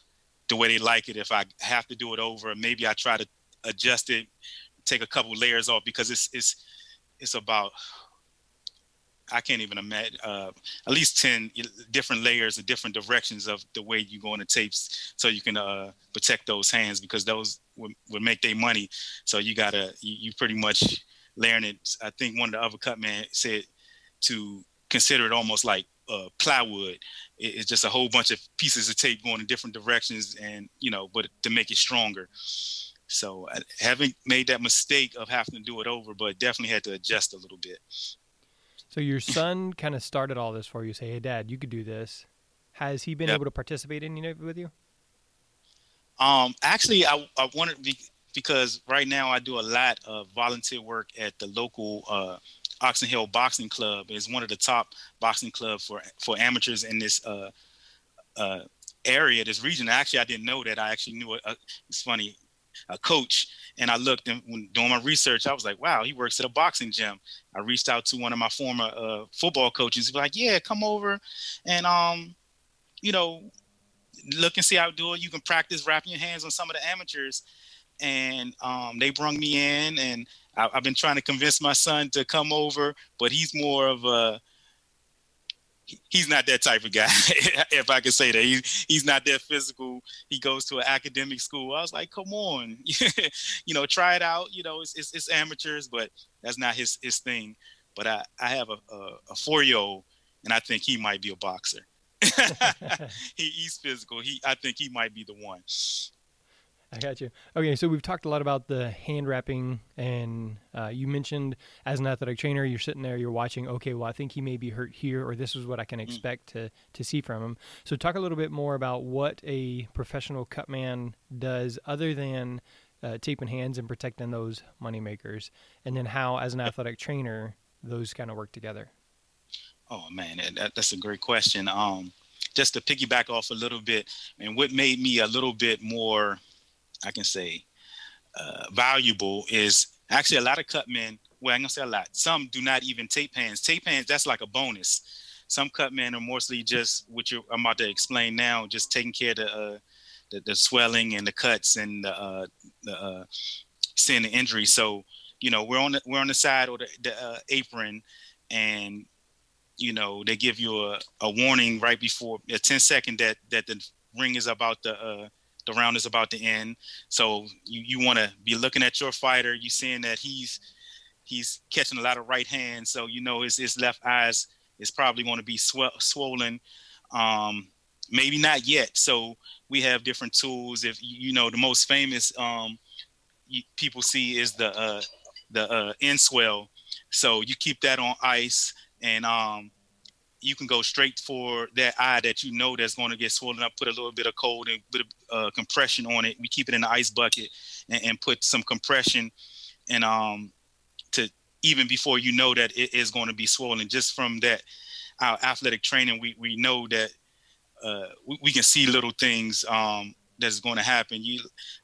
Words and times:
the 0.48 0.56
way 0.56 0.68
they 0.68 0.78
like 0.78 1.08
it. 1.08 1.16
If 1.16 1.32
I 1.32 1.44
have 1.60 1.86
to 1.86 1.96
do 1.96 2.14
it 2.14 2.20
over, 2.20 2.54
maybe 2.54 2.86
I 2.86 2.94
try 2.94 3.16
to 3.16 3.26
adjust 3.64 4.10
it, 4.10 4.26
take 4.84 5.02
a 5.02 5.06
couple 5.06 5.32
layers 5.32 5.68
off 5.68 5.82
because 5.84 6.10
it's 6.10 6.28
it's 6.32 6.64
it's 7.18 7.34
about 7.34 7.70
I 9.32 9.40
can't 9.40 9.62
even 9.62 9.78
imagine 9.78 10.18
uh, 10.22 10.50
at 10.86 10.92
least 10.92 11.20
ten 11.20 11.50
different 11.90 12.22
layers 12.22 12.58
and 12.58 12.66
different 12.66 12.94
directions 12.94 13.46
of 13.48 13.64
the 13.74 13.82
way 13.82 13.98
you 13.98 14.20
go 14.20 14.32
on 14.32 14.38
the 14.38 14.44
tapes, 14.44 15.14
so 15.16 15.28
you 15.28 15.40
can 15.40 15.56
uh, 15.56 15.92
protect 16.12 16.46
those 16.46 16.70
hands 16.70 17.00
because 17.00 17.24
those 17.24 17.60
would, 17.76 17.92
would 18.10 18.22
make 18.22 18.40
their 18.40 18.56
money. 18.56 18.88
So 19.24 19.38
you 19.38 19.54
gotta 19.54 19.92
you, 20.00 20.16
you, 20.20 20.32
pretty 20.36 20.54
much 20.54 21.04
layering 21.36 21.64
it. 21.64 21.76
I 22.02 22.10
think 22.10 22.38
one 22.38 22.48
of 22.48 22.52
the 22.52 22.62
other 22.62 22.78
cut 22.78 22.98
man 22.98 23.24
said 23.32 23.64
to 24.22 24.64
consider 24.88 25.26
it 25.26 25.32
almost 25.32 25.64
like 25.64 25.86
uh, 26.08 26.28
plywood. 26.38 26.98
It, 27.38 27.54
it's 27.56 27.66
just 27.66 27.84
a 27.84 27.88
whole 27.88 28.08
bunch 28.08 28.30
of 28.30 28.40
pieces 28.56 28.88
of 28.88 28.96
tape 28.96 29.22
going 29.22 29.40
in 29.40 29.46
different 29.46 29.74
directions, 29.74 30.36
and 30.40 30.68
you 30.80 30.90
know, 30.90 31.08
but 31.12 31.28
to 31.42 31.50
make 31.50 31.70
it 31.70 31.76
stronger. 31.76 32.28
So 33.10 33.48
I 33.52 33.60
haven't 33.80 34.14
made 34.24 34.46
that 34.48 34.62
mistake 34.62 35.14
of 35.18 35.28
having 35.28 35.56
to 35.56 35.60
do 35.60 35.80
it 35.80 35.88
over, 35.88 36.14
but 36.14 36.38
definitely 36.38 36.72
had 36.72 36.84
to 36.84 36.92
adjust 36.92 37.34
a 37.34 37.38
little 37.38 37.58
bit. 37.58 37.78
So 38.90 39.00
your 39.00 39.20
son 39.20 39.72
kind 39.72 39.94
of 39.94 40.02
started 40.02 40.36
all 40.36 40.52
this 40.52 40.66
for 40.66 40.84
you. 40.84 40.92
Say, 40.92 41.10
hey, 41.12 41.20
Dad, 41.20 41.48
you 41.48 41.58
could 41.58 41.70
do 41.70 41.84
this. 41.84 42.26
Has 42.72 43.04
he 43.04 43.14
been 43.14 43.28
yep. 43.28 43.36
able 43.36 43.44
to 43.44 43.50
participate 43.50 44.02
in 44.02 44.22
it 44.24 44.38
with 44.38 44.58
you? 44.58 44.70
Um, 46.18 46.54
actually, 46.62 47.06
I 47.06 47.28
I 47.38 47.48
wanted 47.54 47.80
be, 47.82 47.96
because 48.34 48.82
right 48.88 49.06
now 49.06 49.30
I 49.30 49.38
do 49.38 49.60
a 49.60 49.62
lot 49.62 49.98
of 50.04 50.26
volunteer 50.34 50.82
work 50.82 51.08
at 51.18 51.38
the 51.38 51.46
local 51.46 52.04
uh, 52.10 52.36
Oxon 52.80 53.08
Hill 53.08 53.28
Boxing 53.28 53.68
Club. 53.68 54.06
It's 54.08 54.30
one 54.30 54.42
of 54.42 54.48
the 54.48 54.56
top 54.56 54.88
boxing 55.20 55.52
clubs 55.52 55.86
for 55.86 56.02
for 56.18 56.36
amateurs 56.38 56.82
in 56.82 56.98
this 56.98 57.24
uh, 57.24 57.50
uh, 58.36 58.60
area, 59.04 59.44
this 59.44 59.62
region. 59.62 59.88
Actually, 59.88 60.18
I 60.18 60.24
didn't 60.24 60.44
know 60.44 60.64
that. 60.64 60.80
I 60.80 60.90
actually 60.90 61.16
knew 61.16 61.34
it. 61.34 61.42
It's 61.88 62.02
funny 62.02 62.36
a 62.88 62.98
coach. 62.98 63.48
And 63.78 63.90
I 63.90 63.96
looked 63.96 64.28
and 64.28 64.42
when 64.46 64.68
doing 64.72 64.90
my 64.90 65.00
research, 65.00 65.46
I 65.46 65.52
was 65.52 65.64
like, 65.64 65.80
wow, 65.80 66.04
he 66.04 66.12
works 66.12 66.38
at 66.40 66.46
a 66.46 66.50
boxing 66.50 66.90
gym. 66.90 67.18
I 67.54 67.60
reached 67.60 67.88
out 67.88 68.04
to 68.06 68.16
one 68.16 68.32
of 68.32 68.38
my 68.38 68.48
former 68.48 68.90
uh, 68.96 69.24
football 69.32 69.70
coaches. 69.70 70.08
He 70.08 70.12
was 70.12 70.20
like, 70.20 70.36
yeah, 70.36 70.58
come 70.58 70.84
over 70.84 71.18
and 71.66 71.86
um, 71.86 72.34
you 73.02 73.12
know, 73.12 73.50
look 74.36 74.56
and 74.56 74.64
see 74.64 74.76
how 74.76 74.88
I 74.88 74.90
do 74.90 75.14
it. 75.14 75.22
You 75.22 75.30
can 75.30 75.40
practice 75.40 75.86
wrapping 75.86 76.12
your 76.12 76.20
hands 76.20 76.44
on 76.44 76.50
some 76.50 76.70
of 76.70 76.76
the 76.76 76.86
amateurs. 76.86 77.42
And 78.00 78.54
um, 78.62 78.98
they 78.98 79.10
brung 79.10 79.38
me 79.38 79.86
in, 79.86 79.98
and 79.98 80.26
I, 80.56 80.68
have 80.72 80.82
been 80.82 80.94
trying 80.94 81.16
to 81.16 81.22
convince 81.22 81.60
my 81.60 81.74
son 81.74 82.08
to 82.10 82.24
come 82.24 82.50
over, 82.50 82.94
but 83.18 83.30
he's 83.30 83.54
more 83.54 83.88
of 83.88 84.04
a 84.04 84.40
he's 86.08 86.28
not 86.28 86.46
that 86.46 86.62
type 86.62 86.84
of 86.84 86.92
guy, 86.92 87.06
if 87.70 87.90
I 87.90 88.00
can 88.00 88.12
say 88.12 88.32
that. 88.32 88.42
He's 88.42 88.86
he's 88.88 89.04
not 89.04 89.24
that 89.26 89.40
physical. 89.40 90.00
He 90.28 90.38
goes 90.38 90.64
to 90.66 90.78
an 90.78 90.84
academic 90.86 91.40
school. 91.40 91.74
I 91.74 91.80
was 91.80 91.92
like, 91.92 92.10
come 92.10 92.32
on, 92.32 92.78
you 92.84 93.74
know, 93.74 93.86
try 93.86 94.16
it 94.16 94.22
out. 94.22 94.52
You 94.52 94.62
know, 94.62 94.80
it's, 94.80 94.96
it's, 94.96 95.14
it's 95.14 95.30
amateurs, 95.30 95.88
but 95.88 96.10
that's 96.42 96.58
not 96.58 96.74
his 96.74 96.98
his 97.02 97.18
thing. 97.18 97.56
But 97.96 98.06
I 98.06 98.24
I 98.40 98.48
have 98.48 98.68
a 98.68 98.94
a, 98.94 99.16
a 99.30 99.34
four 99.34 99.62
year 99.62 99.78
old, 99.78 100.04
and 100.44 100.52
I 100.52 100.60
think 100.60 100.82
he 100.82 100.96
might 100.96 101.22
be 101.22 101.30
a 101.30 101.36
boxer. 101.36 101.86
he, 103.36 103.48
he's 103.50 103.78
physical. 103.82 104.20
He 104.20 104.40
I 104.44 104.54
think 104.54 104.76
he 104.78 104.88
might 104.88 105.14
be 105.14 105.24
the 105.24 105.34
one. 105.34 105.62
I 106.92 106.98
got 106.98 107.20
you. 107.20 107.30
Okay, 107.54 107.76
so 107.76 107.86
we've 107.86 108.02
talked 108.02 108.24
a 108.24 108.28
lot 108.28 108.42
about 108.42 108.66
the 108.66 108.90
hand 108.90 109.28
wrapping, 109.28 109.78
and 109.96 110.56
uh, 110.74 110.88
you 110.88 111.06
mentioned 111.06 111.54
as 111.86 112.00
an 112.00 112.06
athletic 112.08 112.38
trainer, 112.38 112.64
you're 112.64 112.80
sitting 112.80 113.02
there, 113.02 113.16
you're 113.16 113.30
watching. 113.30 113.68
Okay, 113.68 113.94
well, 113.94 114.08
I 114.08 114.12
think 114.12 114.32
he 114.32 114.40
may 114.40 114.56
be 114.56 114.70
hurt 114.70 114.92
here, 114.92 115.26
or 115.26 115.36
this 115.36 115.54
is 115.54 115.66
what 115.66 115.78
I 115.78 115.84
can 115.84 116.00
mm. 116.00 116.02
expect 116.02 116.48
to 116.48 116.70
to 116.92 117.04
see 117.04 117.20
from 117.20 117.44
him. 117.44 117.56
So, 117.84 117.94
talk 117.94 118.16
a 118.16 118.20
little 118.20 118.36
bit 118.36 118.50
more 118.50 118.74
about 118.74 119.04
what 119.04 119.40
a 119.44 119.84
professional 119.94 120.44
cut 120.44 120.68
man 120.68 121.14
does, 121.36 121.78
other 121.86 122.12
than 122.12 122.60
uh, 123.04 123.18
taping 123.20 123.48
hands 123.48 123.78
and 123.78 123.86
protecting 123.86 124.32
those 124.32 124.62
money 124.80 125.00
makers, 125.00 125.52
and 125.84 125.96
then 125.96 126.06
how, 126.06 126.38
as 126.38 126.54
an 126.54 126.60
athletic 126.60 126.98
trainer, 126.98 127.54
those 127.84 128.12
kind 128.12 128.32
of 128.32 128.36
work 128.36 128.50
together. 128.50 128.90
Oh 129.88 130.10
man, 130.10 130.40
that, 130.56 130.74
that's 130.74 130.92
a 130.92 130.96
great 130.96 131.20
question. 131.20 131.68
Um, 131.68 132.12
just 132.52 132.74
to 132.74 132.80
piggyback 132.80 133.30
off 133.30 133.50
a 133.50 133.54
little 133.54 133.80
bit, 133.80 134.10
and 134.40 134.56
what 134.56 134.72
made 134.72 135.00
me 135.00 135.20
a 135.20 135.26
little 135.28 135.52
bit 135.52 135.80
more 135.80 136.40
I 137.04 137.10
can 137.10 137.24
say 137.24 137.64
uh, 138.38 138.64
valuable 138.72 139.44
is 139.50 139.86
actually 140.10 140.38
a 140.38 140.42
lot 140.42 140.58
of 140.58 140.66
cut 140.66 140.88
men. 140.88 141.18
Well, 141.40 141.54
I'm 141.54 141.62
gonna 141.62 141.68
say 141.68 141.82
a 141.82 141.86
lot. 141.86 142.08
Some 142.12 142.48
do 142.52 142.60
not 142.60 142.82
even 142.82 143.08
tape 143.08 143.34
hands. 143.34 143.60
Tape 143.60 143.86
hands 143.86 144.06
that's 144.06 144.26
like 144.26 144.40
a 144.40 144.46
bonus. 144.46 145.02
Some 145.48 145.70
cut 145.70 145.92
men 145.92 146.14
are 146.14 146.20
mostly 146.20 146.62
just 146.62 147.06
what 147.08 147.30
you 147.30 147.42
I'm 147.50 147.60
about 147.60 147.78
to 147.78 147.88
explain 147.88 148.36
now, 148.36 148.66
just 148.66 148.92
taking 148.92 149.12
care 149.12 149.30
of 149.30 149.36
the 149.36 149.52
uh, 149.52 149.78
the, 150.30 150.40
the, 150.46 150.54
swelling 150.54 151.16
and 151.16 151.26
the 151.26 151.32
cuts 151.32 151.76
and 151.76 152.04
the, 152.04 152.16
uh, 152.16 152.46
the 152.84 152.92
uh, 152.92 153.24
seeing 153.96 154.22
the 154.22 154.28
injury. 154.28 154.64
So 154.64 155.04
you 155.40 155.50
know 155.50 155.64
we're 155.64 155.78
on 155.78 155.92
the 155.92 156.02
we're 156.06 156.20
on 156.20 156.28
the 156.28 156.34
side 156.34 156.68
or 156.68 156.78
the, 156.78 156.86
the 157.02 157.22
uh, 157.22 157.38
apron, 157.48 158.02
and 158.50 159.06
you 159.76 159.92
know 159.92 160.22
they 160.24 160.36
give 160.36 160.60
you 160.60 160.84
a, 160.84 161.00
a 161.20 161.30
warning 161.30 161.80
right 161.80 161.98
before 161.98 162.38
a 162.50 162.58
10 162.58 162.78
second 162.78 163.18
that 163.18 163.38
that 163.50 163.66
the 163.66 163.82
ring 164.18 164.36
is 164.36 164.46
about 164.46 164.82
to 164.82 164.92
uh, 164.94 165.28
the 165.66 165.72
round 165.72 165.96
is 165.96 166.06
about 166.06 166.30
to 166.30 166.42
end. 166.42 166.76
So 167.08 167.46
you, 167.64 167.82
you 167.84 168.04
want 168.04 168.18
to 168.18 168.32
be 168.44 168.54
looking 168.54 168.82
at 168.82 169.00
your 169.00 169.12
fighter. 169.12 169.54
You 169.54 169.70
seeing 169.70 170.00
that 170.02 170.18
he's 170.18 170.60
he's 171.24 171.60
catching 171.70 171.98
a 171.98 172.02
lot 172.02 172.18
of 172.18 172.28
right 172.28 172.46
hands. 172.46 172.90
So 172.90 173.06
you 173.06 173.20
know 173.20 173.42
his, 173.42 173.56
his 173.56 173.78
left 173.78 174.04
eyes 174.04 174.46
is 174.78 174.90
probably 174.90 175.22
going 175.22 175.38
to 175.38 175.44
be 175.44 175.56
sw- 175.56 175.98
swollen. 175.98 176.60
Um, 177.12 177.68
maybe 178.10 178.38
not 178.38 178.66
yet. 178.66 178.90
So 178.96 179.36
we 179.68 179.80
have 179.82 180.04
different 180.04 180.32
tools. 180.32 180.84
If 180.84 180.98
you 181.00 181.32
know 181.32 181.50
the 181.50 181.58
most 181.58 181.86
famous 181.86 182.32
um, 182.38 182.78
people 183.76 184.02
see 184.02 184.38
is 184.38 184.52
the 184.52 184.76
uh, 184.78 185.02
the 185.50 185.70
uh, 185.70 185.92
Enswell. 186.00 186.68
So 187.10 187.42
you 187.42 187.54
keep 187.56 187.80
that 187.82 187.98
on 187.98 188.14
ice 188.22 188.72
and 189.02 189.24
um, 189.24 189.70
you 190.40 190.56
can 190.56 190.66
go 190.66 190.82
straight 190.82 191.18
for 191.18 191.68
that 191.76 191.94
eye 191.98 192.20
that 192.20 192.42
you 192.42 192.52
know 192.56 192.76
that's 192.76 192.94
going 192.94 193.10
to 193.10 193.16
get 193.16 193.32
swollen 193.32 193.62
up. 193.62 193.72
Put 193.78 193.88
a 193.88 193.90
little 193.90 194.12
bit 194.12 194.26
of 194.26 194.34
cold 194.36 194.68
and 194.68 194.78
a 194.78 194.84
bit 194.90 195.02
of 195.02 195.06
uh, 195.30 195.50
compression 195.50 196.06
on 196.06 196.24
it. 196.24 196.36
We 196.40 196.48
keep 196.48 196.68
it 196.68 196.74
in 196.74 196.80
the 196.80 196.90
ice 196.90 197.10
bucket 197.10 197.48
and, 197.88 198.02
and, 198.04 198.20
put 198.20 198.42
some 198.44 198.62
compression 198.62 199.30
and 199.88 200.04
um 200.04 200.52
to 201.12 201.30
even 201.62 201.86
before 201.86 202.18
you 202.18 202.32
know 202.32 202.54
that 202.54 202.72
it 202.76 202.94
is 202.94 203.10
going 203.10 203.28
to 203.28 203.34
be 203.34 203.46
swollen. 203.46 203.88
Just 203.88 204.14
from 204.14 204.38
that, 204.40 204.62
our 205.20 205.38
athletic 205.42 205.82
training, 205.82 206.20
we 206.20 206.34
we 206.38 206.56
know 206.56 206.86
that 206.88 207.10
uh, 207.82 208.06
we, 208.26 208.38
we, 208.42 208.52
can 208.52 208.62
see 208.62 208.86
little 208.86 209.12
things 209.18 209.64
um, 209.68 210.14
that's 210.38 210.60
going 210.60 210.76
to 210.76 210.82
happen. 210.82 211.24
You, 211.24 211.40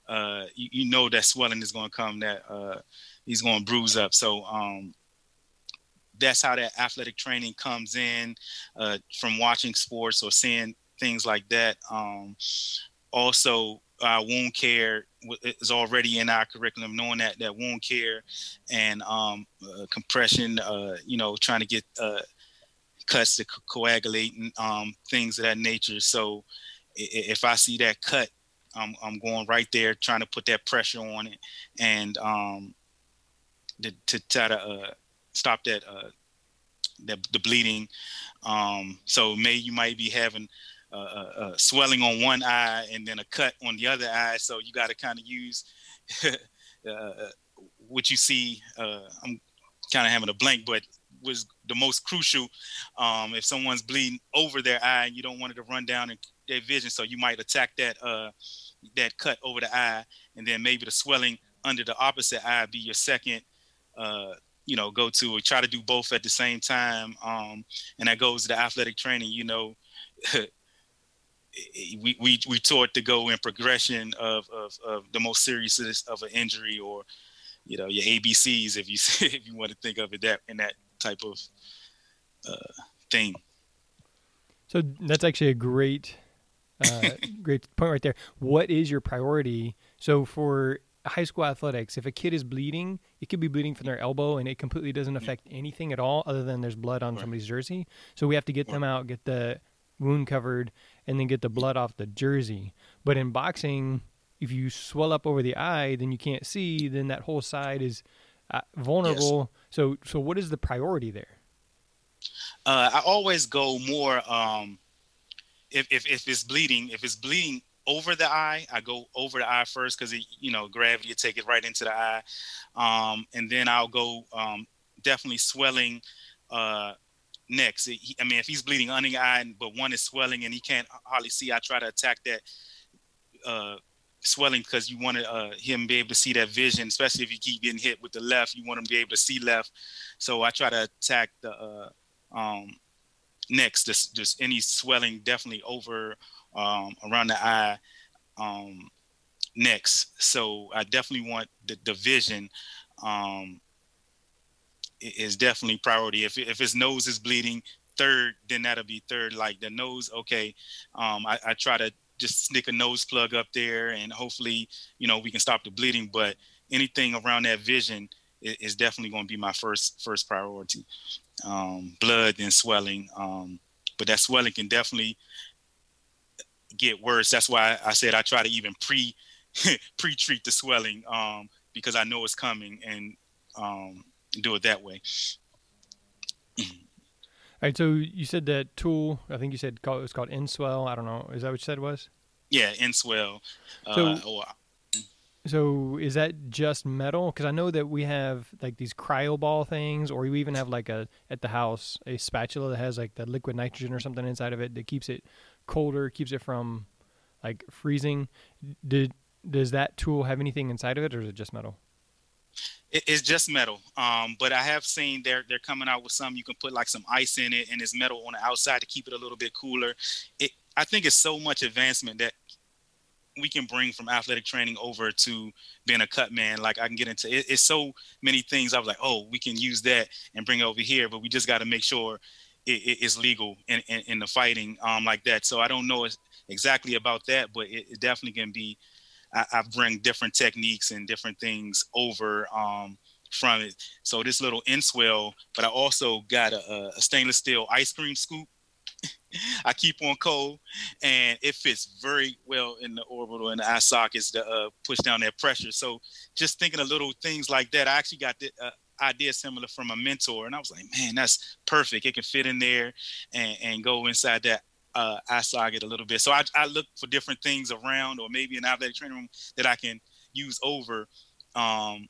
uh, 0.09 0.45
you, 0.55 0.69
you 0.73 0.91
know 0.91 1.09
that 1.09 1.25
swelling 1.25 1.63
is 1.63 1.73
going 1.73 1.91
to 1.91 1.97
come. 1.97 2.21
That 2.21 2.43
uh, 2.49 2.81
he's 3.25 3.43
going 3.43 3.61
to 3.61 3.65
bruise 3.65 3.97
up. 3.97 4.15
So 4.15 4.45
um, 4.45 4.95
that's 6.19 6.43
how 6.43 6.57
that 6.57 6.79
athletic 6.79 7.17
training 7.17 7.55
comes 7.55 7.97
in 7.97 8.35
uh, 8.77 8.99
from 9.19 9.39
watching 9.39 9.75
sports 9.75 10.23
or 10.23 10.31
seeing 10.31 10.75
things 10.99 11.27
like 11.27 11.49
that. 11.49 11.77
Um, 11.91 12.37
also, 13.13 13.81
uh, 14.01 14.23
wound 14.27 14.55
care 14.55 15.07
is 15.43 15.71
already 15.71 16.19
in 16.19 16.29
our 16.29 16.45
curriculum, 16.45 16.95
knowing 16.95 17.19
that 17.19 17.39
that 17.39 17.57
wound 17.57 17.83
care 17.83 18.23
and 18.71 19.03
um, 19.03 19.47
uh, 19.63 19.87
compression, 19.91 20.59
uh, 20.59 20.97
you 21.07 21.17
know, 21.17 21.37
trying 21.41 21.61
to 21.61 21.67
get 21.67 21.85
uh, 22.01 22.21
cuts 23.07 23.37
to 23.37 23.45
co- 23.45 23.63
coagulate 23.67 24.37
and 24.37 24.53
um, 24.59 24.95
things 25.09 25.39
of 25.39 25.45
that 25.45 25.59
nature. 25.59 26.01
So 26.01 26.45
if 26.95 27.45
I 27.45 27.55
see 27.55 27.79
that 27.79 28.01
cut, 28.03 28.29
I'm, 28.75 28.95
I'm 29.03 29.19
going 29.19 29.47
right 29.47 29.69
there, 29.73 29.95
trying 29.95 30.21
to 30.21 30.27
put 30.27 30.45
that 30.47 30.67
pressure 30.67 31.01
on 31.01 31.27
it, 31.27 31.39
and 31.81 32.19
um, 32.19 32.75
to, 33.83 33.93
to 34.07 34.29
try 34.29 34.49
to 34.49 34.95
uh, 35.37 35.39
stop 35.39 35.65
that 35.65 35.85
uh, 35.89 36.09
the, 37.05 37.19
the 37.33 37.39
bleeding. 37.41 37.89
Um, 38.45 38.99
so 39.05 39.37
may 39.37 39.55
you 39.55 39.73
might 39.73 39.99
be 39.99 40.11
having 40.11 40.49
a, 40.93 40.97
a, 40.97 41.53
a, 41.53 41.59
swelling 41.59 42.03
on 42.03 42.23
one 42.23 42.43
eye 42.43 42.87
and 42.93 43.07
then 43.07 43.19
a 43.19 43.25
cut 43.25 43.55
on 43.65 43.77
the 43.77 43.87
other 43.87 44.09
eye. 44.13 44.37
So 44.39 44.59
you 44.59 44.73
got 44.73 44.89
to 44.89 44.97
kind 44.97 45.19
of 45.19 45.27
use 45.27 45.65
uh, 46.25 47.29
what 47.89 48.11
you 48.11 48.17
see. 48.17 48.63
Uh, 48.79 49.03
I'm 49.23 49.41
kind 49.93 50.07
of 50.07 50.13
having 50.13 50.29
a 50.29 50.35
blank, 50.35 50.63
but 50.67 50.83
was 51.23 51.47
the 51.67 51.75
most 51.75 52.05
crucial. 52.05 52.49
Um, 52.99 53.35
if 53.35 53.45
someone's 53.45 53.83
bleeding 53.83 54.21
over 54.35 54.63
their 54.63 54.83
eye, 54.83 55.07
and 55.07 55.17
you 55.17 55.23
don't 55.23 55.41
want 55.41 55.53
it 55.53 55.57
to 55.57 55.63
run 55.63 55.85
down 55.85 56.11
in 56.11 56.19
their 56.49 56.61
vision, 56.61 56.91
so 56.91 57.03
you 57.03 57.19
might 57.19 57.41
attack 57.41 57.71
that 57.79 57.97
uh, 58.03 58.31
that 58.97 59.17
cut 59.19 59.39
over 59.43 59.61
the 59.61 59.77
eye, 59.77 60.05
and 60.37 60.47
then 60.47 60.63
maybe 60.63 60.85
the 60.85 60.91
swelling 60.91 61.39
under 61.65 61.85
the 61.85 61.99
opposite 61.99 62.47
eye 62.47 62.67
be 62.67 62.79
your 62.79 62.95
second 62.95 63.43
uh, 63.97 64.35
you 64.67 64.77
know 64.77 64.91
go 64.91 65.09
to 65.11 65.37
or 65.37 65.41
try 65.41 65.61
to 65.61 65.69
do 65.69 65.83
both 65.83 66.13
at 66.13 66.23
the 66.23 66.29
same 66.29 66.61
time 66.61 67.17
um, 67.25 67.65
and 67.99 68.09
that 68.09 68.19
goes 68.19 68.43
to 68.43 68.49
the 68.49 68.59
athletic 68.59 68.97
training 68.97 69.31
you 69.31 69.45
know. 69.45 69.75
We, 72.03 72.15
we 72.21 72.39
we 72.47 72.59
taught 72.59 72.93
to 72.93 73.01
go 73.01 73.31
in 73.31 73.39
progression 73.39 74.13
of, 74.21 74.45
of, 74.53 74.73
of 74.87 75.05
the 75.13 75.21
most 75.21 75.43
serious 75.43 75.79
of 76.07 76.21
an 76.21 76.29
injury 76.29 76.79
or 76.79 77.03
you 77.65 77.79
know 77.79 77.87
your 77.87 78.05
abcs 78.05 78.77
if 78.77 78.89
you 78.91 78.99
if 79.27 79.47
you 79.47 79.57
want 79.57 79.71
to 79.71 79.77
think 79.79 79.97
of 79.97 80.13
it 80.13 80.21
that 80.21 80.41
in 80.49 80.59
that 80.59 80.75
type 80.99 81.21
of 81.25 81.39
uh, 82.47 82.73
thing. 83.11 83.35
So 84.69 84.83
that's 85.01 85.25
actually 85.25 85.49
a 85.49 85.55
great 85.55 86.17
uh, 86.85 87.11
great 87.43 87.75
point 87.77 87.91
right 87.91 88.03
there. 88.03 88.15
What 88.39 88.71
is 88.71 88.91
your 88.91 89.01
priority? 89.01 89.77
So 89.99 90.25
for 90.25 90.81
high 91.07 91.25
school 91.25 91.45
athletics, 91.45 91.97
if 91.97 92.07
a 92.07 92.11
kid 92.11 92.35
is 92.35 92.45
bleeding, 92.45 92.99
it 93.21 93.29
could 93.29 93.41
be 93.41 93.49
bleeding 93.49 93.75
from 93.75 93.87
their 93.87 93.99
elbow 93.99 94.39
and 94.39 94.49
it 94.49 94.59
completely 94.59 94.93
doesn't 94.93 95.17
affect 95.17 95.47
anything 95.51 95.93
at 95.93 95.99
all 95.99 96.23
other 96.27 96.43
than 96.43 96.61
there's 96.61 96.75
blood 96.75 97.03
on 97.03 97.17
somebody's 97.19 97.47
jersey. 97.47 97.87
So 98.15 98.27
we 98.27 98.35
have 98.35 98.45
to 98.47 98.53
get 98.53 98.69
them 98.69 98.85
out, 98.85 99.07
get 99.07 99.25
the 99.25 99.61
wound 99.99 100.27
covered, 100.27 100.73
and 101.07 101.19
then 101.19 101.27
get 101.27 101.43
the 101.43 101.49
blood 101.49 101.77
off 101.77 101.97
the 101.97 102.07
jersey. 102.07 102.75
But 103.05 103.17
in 103.17 103.31
boxing, 103.31 104.03
if 104.41 104.51
you 104.51 104.69
swell 104.71 105.13
up 105.13 105.27
over 105.27 105.43
the 105.43 105.57
eye, 105.57 105.97
then 105.97 106.13
you 106.13 106.19
can't 106.19 106.45
see, 106.45 106.89
then 106.89 107.09
that 107.09 107.23
whole 107.23 107.41
side 107.41 107.83
is 107.83 108.03
uh, 108.53 108.61
vulnerable. 108.77 109.51
Yes. 109.53 109.63
So, 109.71 109.97
so 110.05 110.21
what 110.21 110.39
is 110.39 110.51
the 110.51 110.59
priority 110.59 111.11
there? 111.11 111.39
Uh, 112.65 112.91
I 112.95 113.01
always 113.07 113.47
go 113.47 113.79
more 113.79 114.21
um, 114.31 114.79
if, 115.71 115.87
if 115.91 116.07
if 116.07 116.27
it's 116.27 116.43
bleeding. 116.43 116.89
If 116.89 117.05
it's 117.05 117.15
bleeding 117.15 117.63
over 117.87 118.15
the 118.15 118.31
eye. 118.31 118.67
I 118.73 118.81
go 118.81 119.05
over 119.15 119.39
the 119.39 119.51
eye 119.51 119.65
first 119.65 119.99
because 119.99 120.15
you 120.41 120.51
know 120.51 120.69
gravity 120.69 121.09
will 121.09 121.15
take 121.15 121.39
it 121.39 121.47
right 121.47 121.65
into 121.65 121.85
the 121.85 121.93
eye, 121.95 122.23
um, 122.75 123.27
and 123.35 123.51
then 123.51 123.69
I'll 123.69 123.89
go 123.89 124.25
um, 124.33 124.67
definitely 125.03 125.39
swelling 125.39 126.01
uh, 126.51 126.93
next. 127.49 127.89
I 127.89 128.25
mean, 128.25 128.39
if 128.39 128.47
he's 128.47 128.63
bleeding 128.63 128.91
under 128.91 129.09
the 129.09 129.19
eye, 129.19 129.45
but 129.59 129.77
one 129.77 129.93
is 129.93 130.03
swelling 130.03 130.45
and 130.45 130.53
he 130.53 130.61
can't 130.61 130.87
hardly 131.05 131.29
see, 131.29 131.53
I 131.53 131.59
try 131.59 131.79
to 131.79 131.89
attack 131.89 132.19
that 132.25 132.41
uh, 133.47 133.77
swelling 134.21 134.63
because 134.63 134.91
you 134.91 134.99
want 134.99 135.19
to, 135.19 135.33
uh, 135.33 135.51
him 135.59 135.87
be 135.87 135.97
able 135.97 136.09
to 136.11 136.15
see 136.15 136.33
that 136.35 136.49
vision, 136.49 136.89
especially 136.89 137.25
if 137.25 137.33
you 137.33 137.39
keep 137.39 137.63
getting 137.63 137.79
hit 137.79 138.03
with 138.03 138.13
the 138.13 138.21
left. 138.21 138.55
You 138.55 138.65
want 138.67 138.79
him 138.79 138.85
to 138.85 138.91
be 138.91 138.99
able 138.99 139.11
to 139.11 139.17
see 139.17 139.39
left. 139.39 139.71
So 140.19 140.43
I 140.43 140.51
try 140.51 140.71
to 140.71 140.85
attack 140.85 141.31
the 141.41 141.51
uh, 141.51 141.89
um, 142.33 142.77
next, 143.51 143.85
just, 143.85 144.15
just 144.15 144.41
any 144.41 144.61
swelling 144.61 145.21
definitely 145.21 145.63
over 145.67 146.17
um, 146.55 146.95
around 147.11 147.29
the 147.29 147.47
eye 147.47 147.79
um, 148.39 148.91
next. 149.55 150.11
So 150.19 150.69
I 150.75 150.85
definitely 150.85 151.31
want 151.31 151.49
the, 151.67 151.79
the 151.85 151.95
vision 151.95 152.49
um, 153.03 153.61
is 155.01 155.37
definitely 155.37 155.79
priority. 155.83 156.25
If, 156.25 156.39
if 156.39 156.59
his 156.59 156.75
nose 156.75 157.07
is 157.07 157.19
bleeding, 157.19 157.63
third, 157.97 158.35
then 158.49 158.63
that'll 158.63 158.85
be 158.85 159.03
third. 159.09 159.35
Like 159.35 159.61
the 159.61 159.71
nose, 159.71 160.11
okay. 160.15 160.55
Um, 160.95 161.27
I, 161.27 161.39
I 161.47 161.55
try 161.55 161.79
to 161.79 161.93
just 162.19 162.45
stick 162.45 162.69
a 162.69 162.73
nose 162.73 163.05
plug 163.05 163.35
up 163.35 163.47
there, 163.53 163.89
and 163.89 164.13
hopefully, 164.13 164.69
you 164.99 165.07
know, 165.07 165.19
we 165.19 165.31
can 165.31 165.41
stop 165.41 165.65
the 165.65 165.71
bleeding. 165.71 166.09
But 166.13 166.37
anything 166.71 167.15
around 167.15 167.45
that 167.45 167.61
vision 167.61 168.09
is, 168.41 168.77
definitely 168.77 169.11
going 169.11 169.25
to 169.25 169.33
be 169.33 169.37
my 169.37 169.53
first 169.53 170.03
first 170.03 170.29
priority. 170.29 170.85
Um, 171.45 171.97
blood 172.01 172.37
and 172.39 172.53
swelling, 172.53 173.09
um, 173.15 173.61
but 173.99 174.07
that 174.07 174.21
swelling 174.21 174.53
can 174.53 174.69
definitely 174.69 175.19
get 176.77 177.03
worse. 177.03 177.31
That's 177.31 177.49
why 177.49 177.79
I 177.85 177.93
said 177.93 178.15
I 178.15 178.23
try 178.23 178.43
to 178.43 178.49
even 178.49 178.73
pre 178.81 179.15
pre 179.99 180.15
treat 180.15 180.45
the 180.45 180.51
swelling 180.51 181.03
um, 181.07 181.49
because 181.73 181.95
I 181.95 182.05
know 182.05 182.25
it's 182.25 182.35
coming 182.35 182.81
and 182.87 183.17
um, 183.57 184.05
do 184.41 184.55
it 184.55 184.63
that 184.63 184.83
way. 184.83 185.03
All 186.61 186.65
right, 187.63 187.77
so 187.77 187.93
you 187.93 188.25
said 188.25 188.47
that 188.47 188.77
tool. 188.77 189.21
I 189.31 189.39
think 189.39 189.53
you 189.53 189.59
said 189.59 189.81
it 189.83 189.89
was 189.89 190.13
called 190.13 190.31
Enswell. 190.31 190.89
I 190.89 190.95
don't 190.95 191.07
know. 191.07 191.31
Is 191.33 191.43
that 191.43 191.51
what 191.51 191.61
you 191.61 191.65
said 191.65 191.79
it 191.79 191.83
was? 191.83 192.11
Yeah, 192.51 192.73
Enswell. 192.75 193.41
So, 193.95 194.07
uh, 194.07 194.21
oh, 194.25 194.43
so 195.47 195.99
is 195.99 196.15
that 196.15 196.51
just 196.51 196.85
metal? 196.87 197.31
Because 197.31 197.47
I 197.47 197.51
know 197.51 197.71
that 197.71 197.89
we 197.89 198.05
have 198.05 198.49
like 198.63 198.77
these 198.77 198.93
cryo 198.93 199.39
ball 199.39 199.65
things, 199.65 200.11
or 200.11 200.23
we 200.23 200.41
even 200.41 200.55
have 200.55 200.69
like 200.69 200.89
a 200.89 201.09
at 201.31 201.43
the 201.43 201.49
house 201.49 201.99
a 202.07 202.17
spatula 202.17 202.71
that 202.71 202.79
has 202.79 202.99
like 202.99 203.15
the 203.15 203.27
liquid 203.27 203.57
nitrogen 203.57 203.93
or 203.93 204.01
something 204.01 204.27
inside 204.27 204.53
of 204.53 204.61
it 204.61 204.75
that 204.75 204.87
keeps 204.87 205.09
it 205.09 205.25
colder, 205.67 206.11
keeps 206.11 206.33
it 206.33 206.43
from 206.43 206.87
like 207.43 207.65
freezing. 207.71 208.29
Did 208.87 209.13
does 209.49 209.71
that 209.71 209.97
tool 209.97 210.25
have 210.25 210.41
anything 210.41 210.71
inside 210.71 210.99
of 210.99 211.05
it, 211.05 211.15
or 211.15 211.21
is 211.21 211.29
it 211.29 211.35
just 211.35 211.53
metal? 211.53 211.77
it's 212.91 213.23
just 213.23 213.51
metal. 213.51 213.81
Um, 213.97 214.37
but 214.39 214.53
I 214.53 214.63
have 214.63 214.85
seen 214.85 215.23
they're 215.23 215.45
they're 215.49 215.59
coming 215.59 215.89
out 215.89 216.03
with 216.03 216.13
some 216.13 216.37
you 216.37 216.45
can 216.45 216.55
put 216.61 216.73
like 216.73 216.89
some 216.89 217.05
ice 217.11 217.39
in 217.39 217.53
it 217.53 217.69
and 217.71 217.83
it's 217.83 217.99
metal 217.99 218.23
on 218.27 218.33
the 218.33 218.45
outside 218.45 218.81
to 218.81 218.87
keep 218.87 219.07
it 219.09 219.13
a 219.13 219.19
little 219.19 219.37
bit 219.37 219.53
cooler. 219.53 219.95
It 220.39 220.53
I 220.77 220.85
think 220.85 221.05
it's 221.05 221.17
so 221.17 221.39
much 221.39 221.63
advancement 221.63 222.19
that 222.19 222.35
we 223.41 223.49
can 223.49 223.67
bring 223.67 223.93
from 223.93 224.09
athletic 224.09 224.45
training 224.45 224.77
over 224.81 225.11
to 225.11 225.51
being 225.87 226.01
a 226.01 226.07
cut 226.07 226.33
man. 226.33 226.59
Like 226.59 226.79
I 226.79 226.87
can 226.87 226.97
get 226.97 227.09
into 227.09 227.29
it, 227.29 227.47
it's 227.49 227.63
so 227.63 227.93
many 228.23 228.43
things. 228.43 228.75
I 228.75 228.79
was 228.79 228.89
like, 228.89 228.99
oh, 229.03 229.27
we 229.31 229.39
can 229.39 229.57
use 229.57 229.83
that 229.83 230.09
and 230.35 230.47
bring 230.47 230.61
it 230.61 230.65
over 230.65 230.81
here, 230.81 231.09
but 231.09 231.23
we 231.23 231.29
just 231.29 231.47
got 231.47 231.59
to 231.59 231.67
make 231.67 231.83
sure 231.83 232.19
it, 232.67 232.83
it, 232.83 232.99
it's 233.03 233.19
legal 233.19 233.57
in, 233.69 233.81
in, 233.89 234.01
in, 234.07 234.19
the 234.19 234.27
fighting 234.27 234.77
um, 234.83 235.05
like 235.05 235.23
that. 235.25 235.45
So 235.45 235.61
I 235.61 235.69
don't 235.69 235.87
know 235.87 236.07
exactly 236.49 236.95
about 236.95 237.25
that, 237.27 237.53
but 237.53 237.67
it, 237.67 237.87
it 237.91 238.01
definitely 238.01 238.41
can 238.41 238.53
be 238.53 238.77
I, 239.35 239.45
I 239.53 239.63
bring 239.75 239.99
different 239.99 240.35
techniques 240.35 240.91
and 240.91 241.07
different 241.07 241.39
things 241.39 241.85
over 241.95 242.47
um, 242.55 242.99
from 243.31 243.61
it. 243.61 243.75
So 244.03 244.23
this 244.23 244.41
little 244.41 244.63
Enswell, 244.67 245.33
but 245.55 245.65
I 245.65 245.69
also 245.69 246.23
got 246.29 246.53
a, 246.53 246.91
a 246.97 247.01
stainless 247.01 247.37
steel 247.37 247.67
ice 247.71 247.93
cream 247.93 248.15
scoop. 248.15 248.49
I 249.65 249.73
keep 249.73 249.97
on 250.03 250.17
cold, 250.17 250.61
and 251.03 251.39
it 251.43 251.55
fits 251.55 251.99
very 252.03 252.37
well 252.47 252.77
in 252.81 252.95
the 252.95 253.03
orbital 253.03 253.51
and 253.51 253.61
the 253.61 253.71
eye 253.71 253.79
sockets 253.79 254.31
to 254.33 254.47
uh, 254.47 254.71
push 254.87 254.99
down 254.99 255.21
that 255.21 255.39
pressure. 255.39 255.73
So 255.73 256.01
just 256.35 256.59
thinking 256.59 256.81
of 256.81 256.89
little 256.89 257.13
things 257.23 257.51
like 257.51 257.71
that, 257.73 257.89
I 257.89 257.93
actually 257.93 258.19
got 258.19 258.39
the 258.39 258.51
uh, 258.63 258.71
idea 259.01 259.33
similar 259.33 259.69
from 259.69 259.91
a 259.91 259.97
mentor, 259.97 260.47
and 260.47 260.55
I 260.55 260.59
was 260.59 260.71
like, 260.71 260.85
man, 260.97 261.15
that's 261.15 261.59
perfect. 261.67 262.07
It 262.07 262.15
can 262.15 262.23
fit 262.23 262.47
in 262.47 262.59
there 262.59 262.93
and, 263.33 263.57
and 263.63 263.85
go 263.85 264.07
inside 264.07 264.43
that 264.45 264.63
uh, 264.95 265.19
eye 265.29 265.43
socket 265.43 265.83
a 265.83 265.87
little 265.87 266.07
bit. 266.07 266.21
So 266.21 266.33
I, 266.33 266.43
I 266.55 266.67
look 266.67 266.87
for 266.97 267.07
different 267.07 267.43
things 267.43 267.71
around, 267.71 268.19
or 268.21 268.29
maybe 268.31 268.57
an 268.57 268.65
athletic 268.65 268.97
training 268.97 269.17
room 269.17 269.29
that 269.57 269.67
I 269.67 269.77
can 269.77 270.01
use 270.33 270.59
over 270.63 271.07
um, 271.55 272.09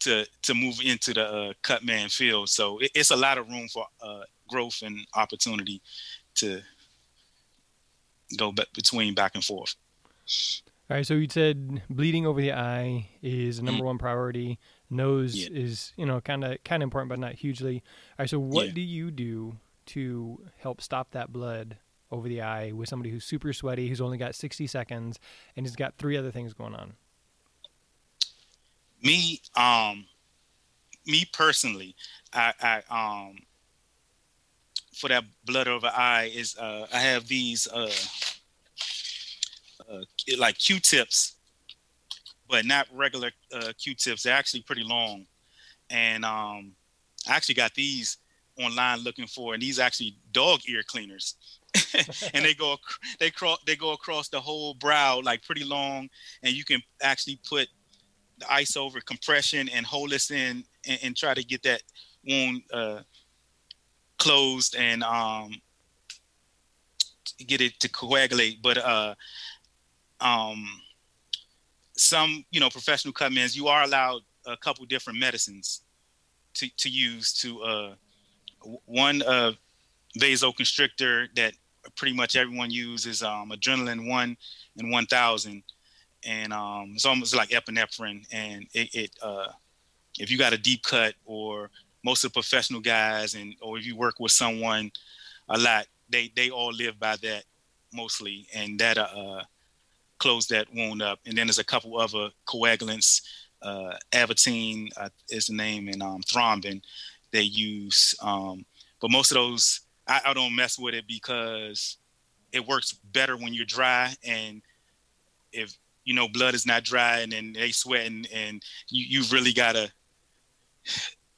to 0.00 0.26
to 0.42 0.54
move 0.54 0.80
into 0.84 1.14
the 1.14 1.26
uh, 1.26 1.52
cut 1.62 1.84
man 1.84 2.08
field. 2.08 2.48
So 2.48 2.78
it, 2.78 2.90
it's 2.94 3.10
a 3.10 3.16
lot 3.16 3.38
of 3.38 3.48
room 3.48 3.68
for 3.68 3.86
uh, 4.02 4.22
growth 4.48 4.82
and 4.82 5.06
opportunity 5.14 5.80
to 6.36 6.60
go 8.36 8.52
be- 8.52 8.64
between 8.74 9.14
back 9.14 9.34
and 9.34 9.44
forth. 9.44 9.74
All 10.88 10.96
right, 10.96 11.06
so 11.06 11.14
you 11.14 11.26
said 11.28 11.82
bleeding 11.90 12.26
over 12.26 12.40
the 12.40 12.52
eye 12.52 13.08
is 13.22 13.58
a 13.58 13.64
number 13.64 13.78
mm-hmm. 13.78 13.86
one 13.86 13.98
priority. 13.98 14.58
Nose 14.88 15.34
yeah. 15.34 15.48
is, 15.50 15.92
you 15.96 16.06
know, 16.06 16.20
kind 16.20 16.44
of 16.44 16.62
kind 16.62 16.82
of 16.82 16.86
important, 16.86 17.08
but 17.08 17.18
not 17.18 17.34
hugely. 17.34 17.82
All 18.10 18.14
right, 18.20 18.30
so 18.30 18.38
what 18.38 18.68
yeah. 18.68 18.72
do 18.72 18.80
you 18.80 19.10
do 19.10 19.56
to 19.86 20.40
help 20.58 20.80
stop 20.80 21.10
that 21.12 21.32
blood 21.32 21.78
over 22.10 22.28
the 22.28 22.40
eye 22.40 22.72
with 22.72 22.88
somebody 22.88 23.10
who's 23.10 23.24
super 23.24 23.52
sweaty, 23.52 23.88
who's 23.88 24.00
only 24.00 24.18
got 24.18 24.34
60 24.34 24.66
seconds, 24.66 25.18
and 25.56 25.66
he's 25.66 25.76
got 25.76 25.96
three 25.98 26.16
other 26.16 26.30
things 26.30 26.54
going 26.54 26.74
on? 26.74 26.94
Me, 29.02 29.40
um, 29.56 30.06
me 31.04 31.24
personally, 31.32 31.94
I, 32.32 32.82
I 32.90 33.26
um, 33.28 33.38
for 34.96 35.08
that 35.08 35.24
blood 35.44 35.68
over 35.68 35.88
eye 35.88 36.30
is 36.34 36.56
uh, 36.56 36.86
I 36.92 36.98
have 36.98 37.28
these 37.28 37.68
uh, 37.68 37.90
uh, 39.90 40.00
like 40.38 40.56
Q-tips, 40.58 41.36
but 42.48 42.64
not 42.64 42.86
regular 42.92 43.30
uh, 43.52 43.72
Q-tips. 43.78 44.22
They're 44.22 44.34
actually 44.34 44.62
pretty 44.62 44.84
long, 44.84 45.26
and 45.90 46.24
um, 46.24 46.72
I 47.28 47.36
actually 47.36 47.56
got 47.56 47.74
these 47.74 48.16
online 48.58 49.00
looking 49.00 49.26
for, 49.26 49.52
and 49.52 49.62
these 49.62 49.78
actually 49.78 50.16
dog 50.32 50.60
ear 50.66 50.82
cleaners. 50.86 51.36
and 52.32 52.42
they 52.42 52.54
go 52.54 52.76
they 53.20 53.30
cross 53.30 53.58
they 53.66 53.76
go 53.76 53.92
across 53.92 54.28
the 54.28 54.40
whole 54.40 54.72
brow 54.74 55.20
like 55.22 55.44
pretty 55.44 55.64
long, 55.64 56.08
and 56.42 56.54
you 56.54 56.64
can 56.64 56.80
actually 57.02 57.38
put 57.46 57.68
the 58.38 58.50
ice 58.50 58.78
over 58.78 59.00
compression 59.00 59.68
and 59.68 59.84
hold 59.84 60.10
this 60.10 60.30
in 60.30 60.64
and, 60.88 60.98
and 61.02 61.16
try 61.16 61.34
to 61.34 61.44
get 61.44 61.62
that 61.62 61.82
wound 62.26 62.62
uh, 62.72 63.00
closed 64.18 64.76
and 64.76 65.02
um, 65.02 65.52
get 67.46 67.60
it 67.60 67.78
to 67.80 67.88
coagulate. 67.88 68.62
But 68.62 68.78
uh, 68.78 69.14
um, 70.20 70.66
some 71.96 72.44
you 72.50 72.60
know 72.60 72.70
professional 72.70 73.14
cutmans, 73.14 73.56
you 73.56 73.68
are 73.68 73.82
allowed 73.82 74.22
a 74.46 74.56
couple 74.56 74.84
different 74.86 75.18
medicines 75.18 75.82
to, 76.54 76.68
to 76.76 76.88
use 76.88 77.32
to 77.40 77.62
uh, 77.62 77.94
one 78.86 79.22
uh, 79.22 79.52
vasoconstrictor 80.18 81.28
that 81.34 81.54
pretty 81.96 82.14
much 82.14 82.36
everyone 82.36 82.70
uses 82.70 83.22
um, 83.22 83.50
adrenaline 83.50 84.08
one 84.08 84.36
and 84.78 84.90
1000 84.90 85.62
and 86.26 86.52
um, 86.52 86.92
it's 86.94 87.04
almost 87.04 87.34
like 87.36 87.50
epinephrine 87.50 88.26
and 88.32 88.66
it, 88.72 88.94
it 88.94 89.10
uh, 89.22 89.48
if 90.18 90.30
you 90.30 90.38
got 90.38 90.52
a 90.52 90.58
deep 90.58 90.82
cut 90.82 91.14
or 91.24 91.70
most 92.06 92.24
of 92.24 92.32
the 92.32 92.40
professional 92.40 92.80
guys 92.80 93.34
and 93.34 93.54
or 93.60 93.76
if 93.78 93.84
you 93.84 93.96
work 93.96 94.14
with 94.20 94.32
someone 94.32 94.90
a 95.50 95.58
lot 95.58 95.86
they 96.08 96.32
they 96.36 96.48
all 96.50 96.72
live 96.72 96.98
by 96.98 97.16
that 97.16 97.42
mostly 97.92 98.46
and 98.54 98.78
that 98.78 98.96
uh, 98.96 99.42
close 100.18 100.46
that 100.46 100.66
wound 100.74 101.02
up 101.02 101.18
and 101.26 101.36
then 101.36 101.46
there's 101.46 101.58
a 101.58 101.64
couple 101.64 101.98
other 101.98 102.30
coagulants 102.46 103.20
uh, 103.62 103.94
Avitene 104.12 104.88
uh, 104.96 105.08
is 105.28 105.46
the 105.46 105.54
name 105.54 105.88
and 105.88 106.02
um, 106.02 106.22
thrombin 106.22 106.80
they 107.32 107.42
use. 107.42 108.14
Um, 108.22 108.64
but 109.00 109.10
most 109.10 109.30
of 109.30 109.36
those, 109.36 109.80
I, 110.06 110.20
I, 110.26 110.34
don't 110.34 110.54
mess 110.54 110.78
with 110.78 110.94
it 110.94 111.06
because 111.06 111.98
it 112.52 112.66
works 112.66 112.92
better 112.92 113.36
when 113.36 113.52
you're 113.52 113.66
dry. 113.66 114.14
And 114.24 114.62
if 115.52 115.76
you 116.04 116.14
know 116.14 116.28
blood 116.28 116.54
is 116.54 116.66
not 116.66 116.84
dry 116.84 117.20
and 117.20 117.32
then 117.32 117.52
they 117.52 117.72
sweat 117.72 118.06
and, 118.06 118.28
and 118.32 118.62
you, 118.88 119.20
you 119.20 119.24
really 119.32 119.52
gotta 119.52 119.90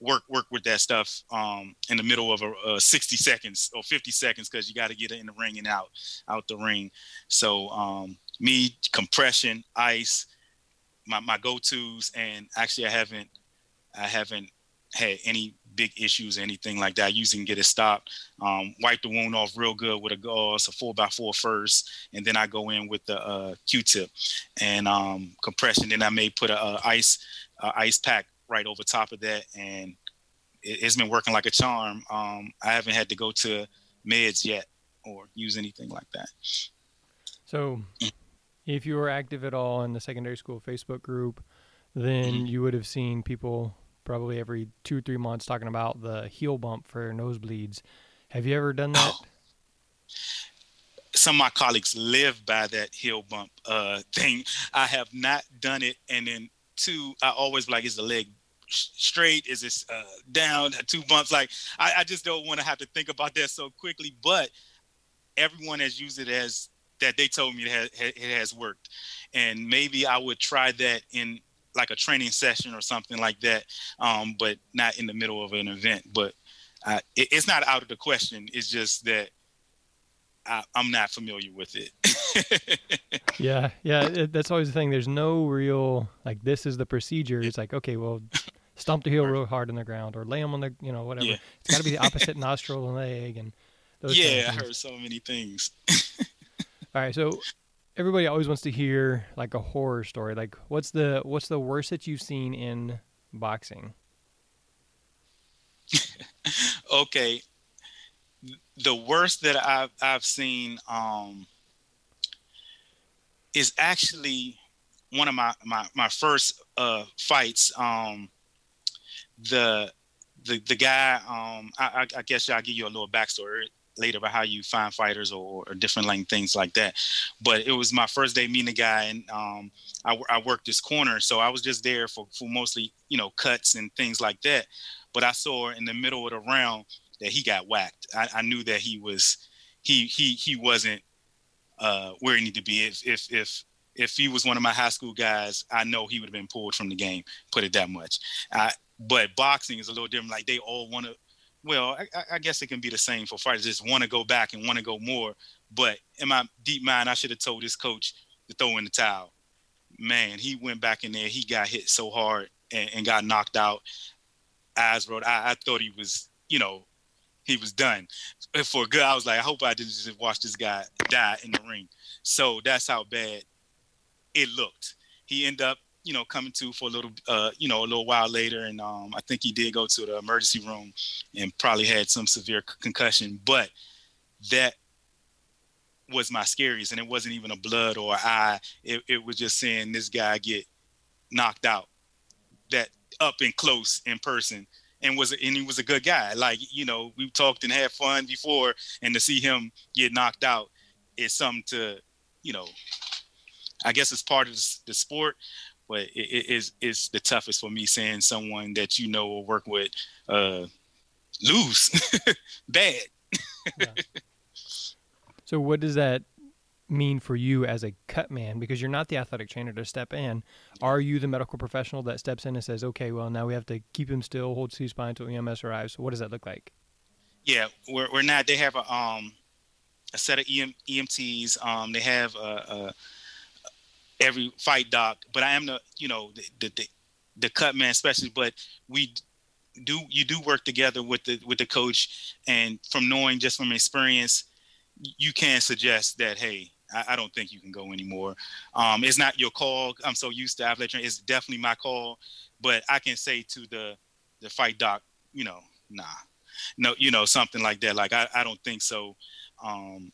work 0.00 0.22
work 0.28 0.46
with 0.50 0.62
that 0.64 0.80
stuff 0.80 1.22
um, 1.30 1.74
in 1.90 1.96
the 1.96 2.02
middle 2.02 2.32
of 2.32 2.42
a, 2.42 2.52
a 2.74 2.80
60 2.80 3.16
seconds 3.16 3.70
or 3.74 3.82
50 3.82 4.10
seconds 4.10 4.48
because 4.48 4.68
you 4.68 4.74
got 4.74 4.90
to 4.90 4.96
get 4.96 5.10
it 5.10 5.20
in 5.20 5.26
the 5.26 5.32
ring 5.38 5.58
and 5.58 5.66
out 5.66 5.88
out 6.28 6.46
the 6.48 6.56
ring. 6.56 6.90
So 7.28 7.68
um, 7.70 8.16
me 8.40 8.76
compression, 8.92 9.64
ice, 9.74 10.26
my, 11.06 11.20
my 11.20 11.38
go-tos, 11.38 12.12
and 12.14 12.46
actually 12.56 12.86
I 12.86 12.90
haven't 12.90 13.28
I 13.94 14.06
haven't 14.06 14.50
had 14.94 15.18
any 15.24 15.54
big 15.74 15.92
issues 16.00 16.38
or 16.38 16.42
anything 16.42 16.78
like 16.78 16.94
that. 16.96 17.04
I 17.04 17.08
usually 17.08 17.44
get 17.44 17.58
it 17.58 17.64
stopped. 17.64 18.10
Um, 18.42 18.74
wipe 18.82 19.00
the 19.02 19.08
wound 19.08 19.34
off 19.34 19.56
real 19.56 19.74
good 19.74 20.02
with 20.02 20.12
a 20.12 20.16
gauze, 20.16 20.66
a 20.66 20.72
four 20.72 20.94
by 20.94 21.08
four 21.08 21.32
first, 21.34 21.90
and 22.12 22.24
then 22.24 22.36
I 22.36 22.46
go 22.46 22.70
in 22.70 22.88
with 22.88 23.04
the 23.06 23.24
uh, 23.24 23.54
Q-tip 23.66 24.10
and 24.60 24.88
um, 24.88 25.32
compression. 25.42 25.88
Then 25.88 26.02
I 26.02 26.10
may 26.10 26.30
put 26.30 26.50
a, 26.50 26.60
a 26.60 26.80
ice 26.84 27.18
a 27.60 27.72
ice 27.76 27.98
pack 27.98 28.26
right 28.48 28.66
over 28.66 28.82
top 28.82 29.12
of 29.12 29.20
that, 29.20 29.44
and 29.56 29.94
it, 30.62 30.82
has 30.82 30.96
been 30.96 31.08
working 31.08 31.34
like 31.34 31.46
a 31.46 31.50
charm. 31.50 32.02
Um, 32.10 32.52
I 32.62 32.72
haven't 32.72 32.94
had 32.94 33.08
to 33.10 33.16
go 33.16 33.30
to 33.32 33.66
meds 34.06 34.44
yet 34.44 34.66
or 35.04 35.24
use 35.34 35.56
anything 35.56 35.88
like 35.88 36.10
that. 36.14 36.28
So, 37.44 37.82
if 38.66 38.84
you 38.84 38.96
were 38.96 39.08
active 39.08 39.44
at 39.44 39.54
all 39.54 39.82
in 39.82 39.92
the 39.92 40.00
secondary 40.00 40.36
school 40.36 40.60
Facebook 40.60 41.02
group, 41.02 41.42
then 41.94 42.34
mm-hmm. 42.34 42.46
you 42.46 42.62
would 42.62 42.74
have 42.74 42.86
seen 42.86 43.22
people 43.22 43.74
probably 44.04 44.38
every 44.38 44.68
two 44.84 44.98
or 44.98 45.00
three 45.00 45.16
months 45.16 45.44
talking 45.44 45.68
about 45.68 46.00
the 46.00 46.28
heel 46.28 46.58
bump 46.58 46.86
for 46.88 47.12
nosebleeds. 47.12 47.82
Have 48.30 48.46
you 48.46 48.56
ever 48.56 48.72
done 48.72 48.92
that? 48.92 49.12
Some 51.14 51.36
of 51.36 51.38
my 51.38 51.50
colleagues 51.50 51.96
live 51.96 52.44
by 52.46 52.66
that 52.68 52.94
heel 52.94 53.22
bump 53.22 53.50
uh, 53.66 54.00
thing. 54.14 54.44
I 54.72 54.86
have 54.86 55.08
not 55.12 55.44
done 55.60 55.82
it, 55.82 55.96
and 56.08 56.26
then 56.26 56.50
two, 56.76 57.14
I 57.22 57.30
always 57.30 57.68
like, 57.68 57.84
is 57.84 57.96
the 57.96 58.02
leg 58.02 58.28
straight? 58.68 59.46
Is 59.46 59.62
it 59.62 59.84
uh, 59.92 60.02
down 60.32 60.72
two 60.86 61.02
bumps? 61.08 61.32
Like 61.32 61.50
I, 61.78 61.92
I 61.98 62.04
just 62.04 62.24
don't 62.24 62.46
want 62.46 62.60
to 62.60 62.66
have 62.66 62.78
to 62.78 62.86
think 62.86 63.08
about 63.08 63.34
that 63.34 63.50
so 63.50 63.70
quickly. 63.70 64.14
But 64.22 64.50
everyone 65.36 65.80
has 65.80 66.00
used 66.00 66.18
it 66.18 66.28
as 66.28 66.68
that 67.00 67.16
they 67.16 67.28
told 67.28 67.54
me 67.54 67.64
it 67.64 67.70
has, 67.70 67.90
it 67.94 68.38
has 68.38 68.54
worked, 68.54 68.88
and 69.32 69.68
maybe 69.68 70.06
I 70.06 70.18
would 70.18 70.38
try 70.38 70.72
that 70.72 71.02
in 71.12 71.40
like 71.76 71.90
a 71.90 71.96
training 71.96 72.30
session 72.30 72.74
or 72.74 72.80
something 72.80 73.18
like 73.18 73.40
that, 73.40 73.64
um, 73.98 74.34
but 74.38 74.58
not 74.74 74.98
in 74.98 75.06
the 75.06 75.14
middle 75.14 75.44
of 75.44 75.52
an 75.52 75.68
event. 75.68 76.02
But 76.12 76.34
uh, 76.84 77.00
it, 77.16 77.28
it's 77.30 77.46
not 77.46 77.66
out 77.66 77.82
of 77.82 77.88
the 77.88 77.96
question. 77.96 78.48
It's 78.52 78.68
just 78.68 79.04
that 79.04 79.30
I, 80.46 80.64
am 80.74 80.90
not 80.90 81.10
familiar 81.10 81.50
with 81.54 81.74
it. 81.76 82.80
yeah, 83.38 83.70
yeah, 83.82 84.06
it, 84.06 84.32
that's 84.32 84.50
always 84.50 84.68
the 84.68 84.72
thing. 84.72 84.90
There's 84.90 85.08
no 85.08 85.46
real 85.46 86.08
like 86.24 86.42
this 86.42 86.66
is 86.66 86.76
the 86.76 86.86
procedure. 86.86 87.40
It's 87.40 87.58
like 87.58 87.74
okay, 87.74 87.96
well, 87.96 88.20
stomp 88.78 89.04
the 89.04 89.10
heel 89.10 89.24
real 89.24 89.46
hard 89.46 89.68
on 89.68 89.76
the 89.76 89.84
ground 89.84 90.16
or 90.16 90.24
lay 90.24 90.40
them 90.40 90.54
on 90.54 90.60
the 90.60 90.74
you 90.80 90.92
know 90.92 91.04
whatever. 91.04 91.26
Yeah. 91.26 91.36
It's 91.60 91.70
got 91.70 91.78
to 91.78 91.84
be 91.84 91.90
the 91.90 91.98
opposite 91.98 92.36
nostril 92.48 92.86
and 92.86 92.96
leg 92.96 93.36
and. 93.36 93.52
Those. 94.00 94.16
Yeah, 94.16 94.52
I 94.52 94.52
heard 94.52 94.76
so 94.76 94.96
many 94.96 95.18
things. 95.18 95.72
All 96.94 97.02
right, 97.02 97.12
so 97.12 97.40
everybody 97.96 98.28
always 98.28 98.46
wants 98.46 98.62
to 98.62 98.70
hear 98.70 99.26
like 99.36 99.54
a 99.54 99.58
horror 99.58 100.04
story. 100.04 100.34
Like, 100.34 100.56
what's 100.68 100.92
the 100.92 101.20
what's 101.24 101.48
the 101.48 101.58
worst 101.58 101.90
that 101.90 102.06
you've 102.06 102.22
seen 102.22 102.54
in 102.54 103.00
boxing? 103.32 103.94
okay, 106.92 107.42
the 108.76 108.94
worst 108.94 109.42
that 109.42 109.56
I've 109.56 109.90
I've 110.00 110.24
seen 110.24 110.78
um, 110.88 111.46
is 113.52 113.72
actually 113.78 114.56
one 115.10 115.28
of 115.28 115.34
my 115.34 115.54
my 115.64 115.86
my 115.94 116.08
first 116.08 116.62
uh, 116.76 117.04
fights. 117.18 117.72
Um, 117.76 118.28
the 119.50 119.92
the 120.44 120.60
the 120.68 120.76
guy 120.76 121.20
um, 121.28 121.70
I, 121.78 122.06
I, 122.16 122.22
guess 122.22 122.48
I'll 122.48 122.62
give 122.62 122.74
you 122.74 122.86
a 122.86 122.88
little 122.88 123.08
backstory 123.08 123.64
later 123.98 124.18
about 124.18 124.30
how 124.30 124.42
you 124.42 124.62
find 124.62 124.94
fighters 124.94 125.32
or, 125.32 125.64
or 125.66 125.74
different 125.74 126.06
like 126.06 126.28
things 126.28 126.54
like 126.54 126.72
that. 126.74 126.94
But 127.40 127.62
it 127.62 127.72
was 127.72 127.92
my 127.92 128.06
first 128.06 128.34
day 128.34 128.46
meeting 128.46 128.66
the 128.66 128.72
guy, 128.72 129.04
and 129.04 129.28
um, 129.30 129.70
I, 130.04 130.18
I 130.30 130.40
worked 130.40 130.66
this 130.66 130.80
corner, 130.80 131.20
so 131.20 131.40
I 131.40 131.48
was 131.48 131.62
just 131.62 131.82
there 131.82 132.08
for, 132.08 132.26
for 132.36 132.48
mostly 132.48 132.92
you 133.08 133.18
know 133.18 133.30
cuts 133.30 133.74
and 133.74 133.94
things 133.96 134.20
like 134.20 134.40
that. 134.42 134.66
But 135.12 135.24
I 135.24 135.32
saw 135.32 135.70
in 135.70 135.84
the 135.84 135.94
middle 135.94 136.24
of 136.26 136.32
the 136.32 136.40
round 136.40 136.84
that 137.20 137.30
he 137.30 137.42
got 137.42 137.68
whacked. 137.68 138.06
I, 138.14 138.28
I 138.36 138.42
knew 138.42 138.62
that 138.64 138.80
he 138.80 138.98
was 138.98 139.48
he 139.82 140.06
he 140.06 140.32
he 140.32 140.56
wasn't 140.56 141.02
uh, 141.78 142.12
where 142.20 142.36
he 142.36 142.44
needed 142.44 142.64
to 142.64 142.64
be. 142.64 142.86
If 142.86 143.06
if 143.06 143.32
if 143.32 143.64
if 143.94 144.12
he 144.12 144.28
was 144.28 144.44
one 144.44 144.56
of 144.56 144.62
my 144.62 144.72
high 144.72 144.90
school 144.90 145.12
guys, 145.12 145.64
I 145.70 145.84
know 145.84 146.06
he 146.06 146.20
would 146.20 146.28
have 146.28 146.32
been 146.32 146.46
pulled 146.46 146.74
from 146.74 146.88
the 146.88 146.94
game. 146.94 147.24
Put 147.50 147.64
it 147.64 147.72
that 147.72 147.90
much. 147.90 148.20
I, 148.52 148.72
but 148.98 149.34
boxing 149.36 149.78
is 149.78 149.88
a 149.88 149.92
little 149.92 150.06
different. 150.06 150.30
Like 150.30 150.46
they 150.46 150.58
all 150.58 150.90
want 150.90 151.06
to. 151.06 151.14
Well, 151.64 151.96
I, 151.98 152.22
I, 152.32 152.38
guess 152.38 152.62
it 152.62 152.68
can 152.68 152.80
be 152.80 152.88
the 152.88 152.98
same 152.98 153.26
for 153.26 153.36
fighters. 153.36 153.64
Just 153.64 153.86
want 153.86 154.02
to 154.02 154.08
go 154.08 154.24
back 154.24 154.54
and 154.54 154.64
want 154.64 154.78
to 154.78 154.84
go 154.84 154.98
more. 155.00 155.34
But 155.74 155.98
in 156.18 156.28
my 156.28 156.44
deep 156.62 156.84
mind, 156.84 157.10
I 157.10 157.14
should 157.14 157.30
have 157.30 157.40
told 157.40 157.62
this 157.62 157.74
coach 157.74 158.14
to 158.48 158.54
throw 158.54 158.78
in 158.78 158.84
the 158.84 158.90
towel. 158.90 159.32
Man, 159.98 160.38
he 160.38 160.56
went 160.56 160.80
back 160.80 161.02
in 161.02 161.10
there. 161.10 161.26
He 161.26 161.44
got 161.44 161.66
hit 161.66 161.88
so 161.88 162.10
hard 162.10 162.48
and, 162.72 162.88
and 162.94 163.04
got 163.04 163.24
knocked 163.24 163.56
out. 163.56 163.80
Eyes 164.76 165.08
rolled. 165.08 165.24
I, 165.24 165.50
I 165.50 165.54
thought 165.64 165.80
he 165.80 165.90
was, 165.96 166.28
you 166.48 166.60
know, 166.60 166.84
he 167.48 167.56
was 167.56 167.72
done 167.72 168.06
for 168.64 168.86
good. 168.86 169.02
I 169.02 169.14
was 169.14 169.26
like, 169.26 169.38
I 169.38 169.42
hope 169.42 169.62
I 169.62 169.74
didn't 169.74 169.90
just 169.90 170.20
watch 170.20 170.40
this 170.40 170.54
guy 170.54 170.84
die 171.08 171.38
in 171.42 171.50
the 171.50 171.60
ring. 171.68 171.88
So 172.22 172.60
that's 172.64 172.86
how 172.86 173.04
bad 173.04 173.42
it 174.34 174.48
looked. 174.50 174.94
He 175.24 175.46
ended 175.46 175.62
up, 175.62 175.78
you 176.08 176.14
know, 176.14 176.24
coming 176.24 176.52
to 176.52 176.72
for 176.72 176.88
a 176.88 176.90
little, 176.90 177.10
uh, 177.28 177.50
you 177.58 177.68
know, 177.68 177.80
a 177.80 177.84
little 177.84 178.06
while 178.06 178.30
later, 178.30 178.60
and 178.60 178.80
um, 178.80 179.12
I 179.14 179.20
think 179.28 179.42
he 179.42 179.52
did 179.52 179.74
go 179.74 179.86
to 179.86 180.06
the 180.06 180.16
emergency 180.16 180.66
room 180.66 180.90
and 181.36 181.56
probably 181.58 181.84
had 181.84 182.08
some 182.08 182.26
severe 182.26 182.62
concussion. 182.80 183.38
But 183.44 183.68
that 184.50 184.76
was 186.10 186.32
my 186.32 186.44
scariest, 186.44 186.92
and 186.92 186.98
it 186.98 187.06
wasn't 187.06 187.34
even 187.34 187.50
a 187.50 187.56
blood 187.56 187.98
or 187.98 188.14
eye. 188.14 188.58
It, 188.82 189.02
it 189.06 189.22
was 189.22 189.36
just 189.36 189.58
seeing 189.58 189.92
this 189.92 190.08
guy 190.08 190.38
get 190.38 190.64
knocked 191.30 191.66
out, 191.66 191.88
that 192.70 192.88
up 193.20 193.34
and 193.42 193.54
close 193.56 194.00
in 194.06 194.18
person 194.20 194.66
and 195.02 195.18
was 195.18 195.32
and 195.32 195.56
he 195.56 195.60
was 195.60 195.78
a 195.78 195.84
good 195.84 196.04
guy. 196.04 196.32
Like 196.32 196.58
you 196.72 196.86
know, 196.86 197.12
we 197.18 197.30
talked 197.32 197.64
and 197.64 197.72
had 197.72 197.92
fun 197.92 198.24
before, 198.24 198.74
and 199.02 199.12
to 199.12 199.20
see 199.20 199.40
him 199.40 199.70
get 199.94 200.14
knocked 200.14 200.42
out 200.42 200.70
is 201.18 201.34
something 201.34 201.64
to, 201.66 201.98
you 202.42 202.54
know, 202.54 202.66
I 203.84 203.92
guess 203.92 204.10
it's 204.10 204.22
part 204.22 204.48
of 204.48 204.54
the 204.86 204.94
sport, 204.94 205.36
but 205.88 206.00
it, 206.00 206.10
it 206.14 206.50
is 206.50 206.72
is 206.80 207.08
the 207.08 207.20
toughest 207.20 207.60
for 207.60 207.70
me 207.70 207.86
seeing 207.86 208.20
someone 208.20 208.74
that 208.74 208.98
you 208.98 209.08
know 209.08 209.26
or 209.28 209.44
work 209.44 209.66
with 209.66 209.90
uh, 210.28 210.66
lose 211.42 211.90
bad. 212.68 213.02
yeah. 213.80 213.86
So 215.44 215.58
what 215.58 215.80
does 215.80 215.94
that 215.94 216.22
mean 216.90 217.20
for 217.20 217.36
you 217.36 217.64
as 217.64 217.84
a 217.84 217.94
cut 218.06 218.30
man? 218.30 218.58
Because 218.58 218.80
you're 218.80 218.90
not 218.90 219.08
the 219.08 219.16
athletic 219.16 219.48
trainer 219.48 219.72
to 219.72 219.84
step 219.84 220.12
in. 220.12 220.42
Are 220.82 221.00
you 221.00 221.18
the 221.18 221.28
medical 221.28 221.58
professional 221.58 222.02
that 222.04 222.20
steps 222.20 222.46
in 222.46 222.54
and 222.54 222.64
says 222.64 222.84
okay 222.84 223.12
well 223.12 223.30
now 223.30 223.46
we 223.46 223.54
have 223.54 223.66
to 223.66 223.80
keep 223.92 224.10
him 224.10 224.22
still 224.22 224.54
hold 224.54 224.72
c-spine 224.72 225.10
until 225.10 225.28
ems 225.28 225.64
arrives. 225.64 225.94
So 225.94 226.02
what 226.02 226.10
does 226.10 226.20
that 226.20 226.30
look 226.30 226.46
like? 226.46 226.72
Yeah 227.44 227.68
we're, 227.88 228.08
we're 228.12 228.22
not. 228.22 228.46
They 228.46 228.56
have 228.56 228.74
a 228.74 228.92
um 228.92 229.32
a 230.14 230.18
set 230.18 230.38
of 230.38 230.46
EM, 230.50 230.74
emts 230.88 231.64
um 231.64 231.92
they 231.92 232.00
have 232.00 232.34
a, 232.34 232.38
a, 232.38 232.94
every 234.20 234.52
fight 234.58 234.90
doc 234.90 235.18
but 235.32 235.42
i 235.42 235.50
am 235.52 235.66
the 235.66 235.80
you 235.98 236.08
know 236.08 236.30
the, 236.34 236.42
the 236.60 236.72
the, 236.76 236.88
the 237.36 237.50
cut 237.50 237.74
man 237.74 237.90
especially 237.90 238.30
but 238.30 238.52
we 238.88 239.12
do 239.84 240.00
you 240.10 240.24
do 240.24 240.40
work 240.40 240.64
together 240.64 241.02
with 241.02 241.22
the 241.24 241.40
with 241.46 241.58
the 241.58 241.66
coach 241.66 242.34
and 242.46 242.78
from 242.90 243.08
knowing 243.08 243.38
just 243.38 243.56
from 243.56 243.72
experience 243.72 244.44
you 245.16 245.32
can 245.32 245.60
suggest 245.60 246.18
that 246.18 246.38
hey 246.38 246.70
I, 246.92 247.04
I, 247.08 247.16
don't 247.16 247.32
think 247.34 247.52
you 247.52 247.60
can 247.60 247.70
go 247.70 247.92
anymore. 247.92 248.34
Um, 248.74 249.04
it's 249.04 249.18
not 249.18 249.38
your 249.38 249.50
call. 249.50 249.94
I'm 250.04 250.14
so 250.14 250.30
used 250.30 250.56
to 250.56 250.64
athletic 250.64 250.92
training. 250.92 251.06
It's 251.06 251.18
definitely 251.18 251.60
my 251.60 251.74
call, 251.74 252.18
but 252.62 252.82
I 252.88 252.98
can 252.98 253.16
say 253.16 253.42
to 253.48 253.66
the 253.70 253.94
the 254.40 254.48
fight 254.48 254.78
doc, 254.78 255.02
you 255.32 255.44
know, 255.44 255.58
nah, 255.90 256.04
no, 256.76 256.94
you 256.98 257.10
know, 257.10 257.24
something 257.24 257.62
like 257.62 257.80
that. 257.80 257.96
Like 257.96 258.12
I, 258.12 258.28
I 258.34 258.44
don't 258.44 258.62
think 258.64 258.82
so. 258.82 259.16
Um, 259.62 260.12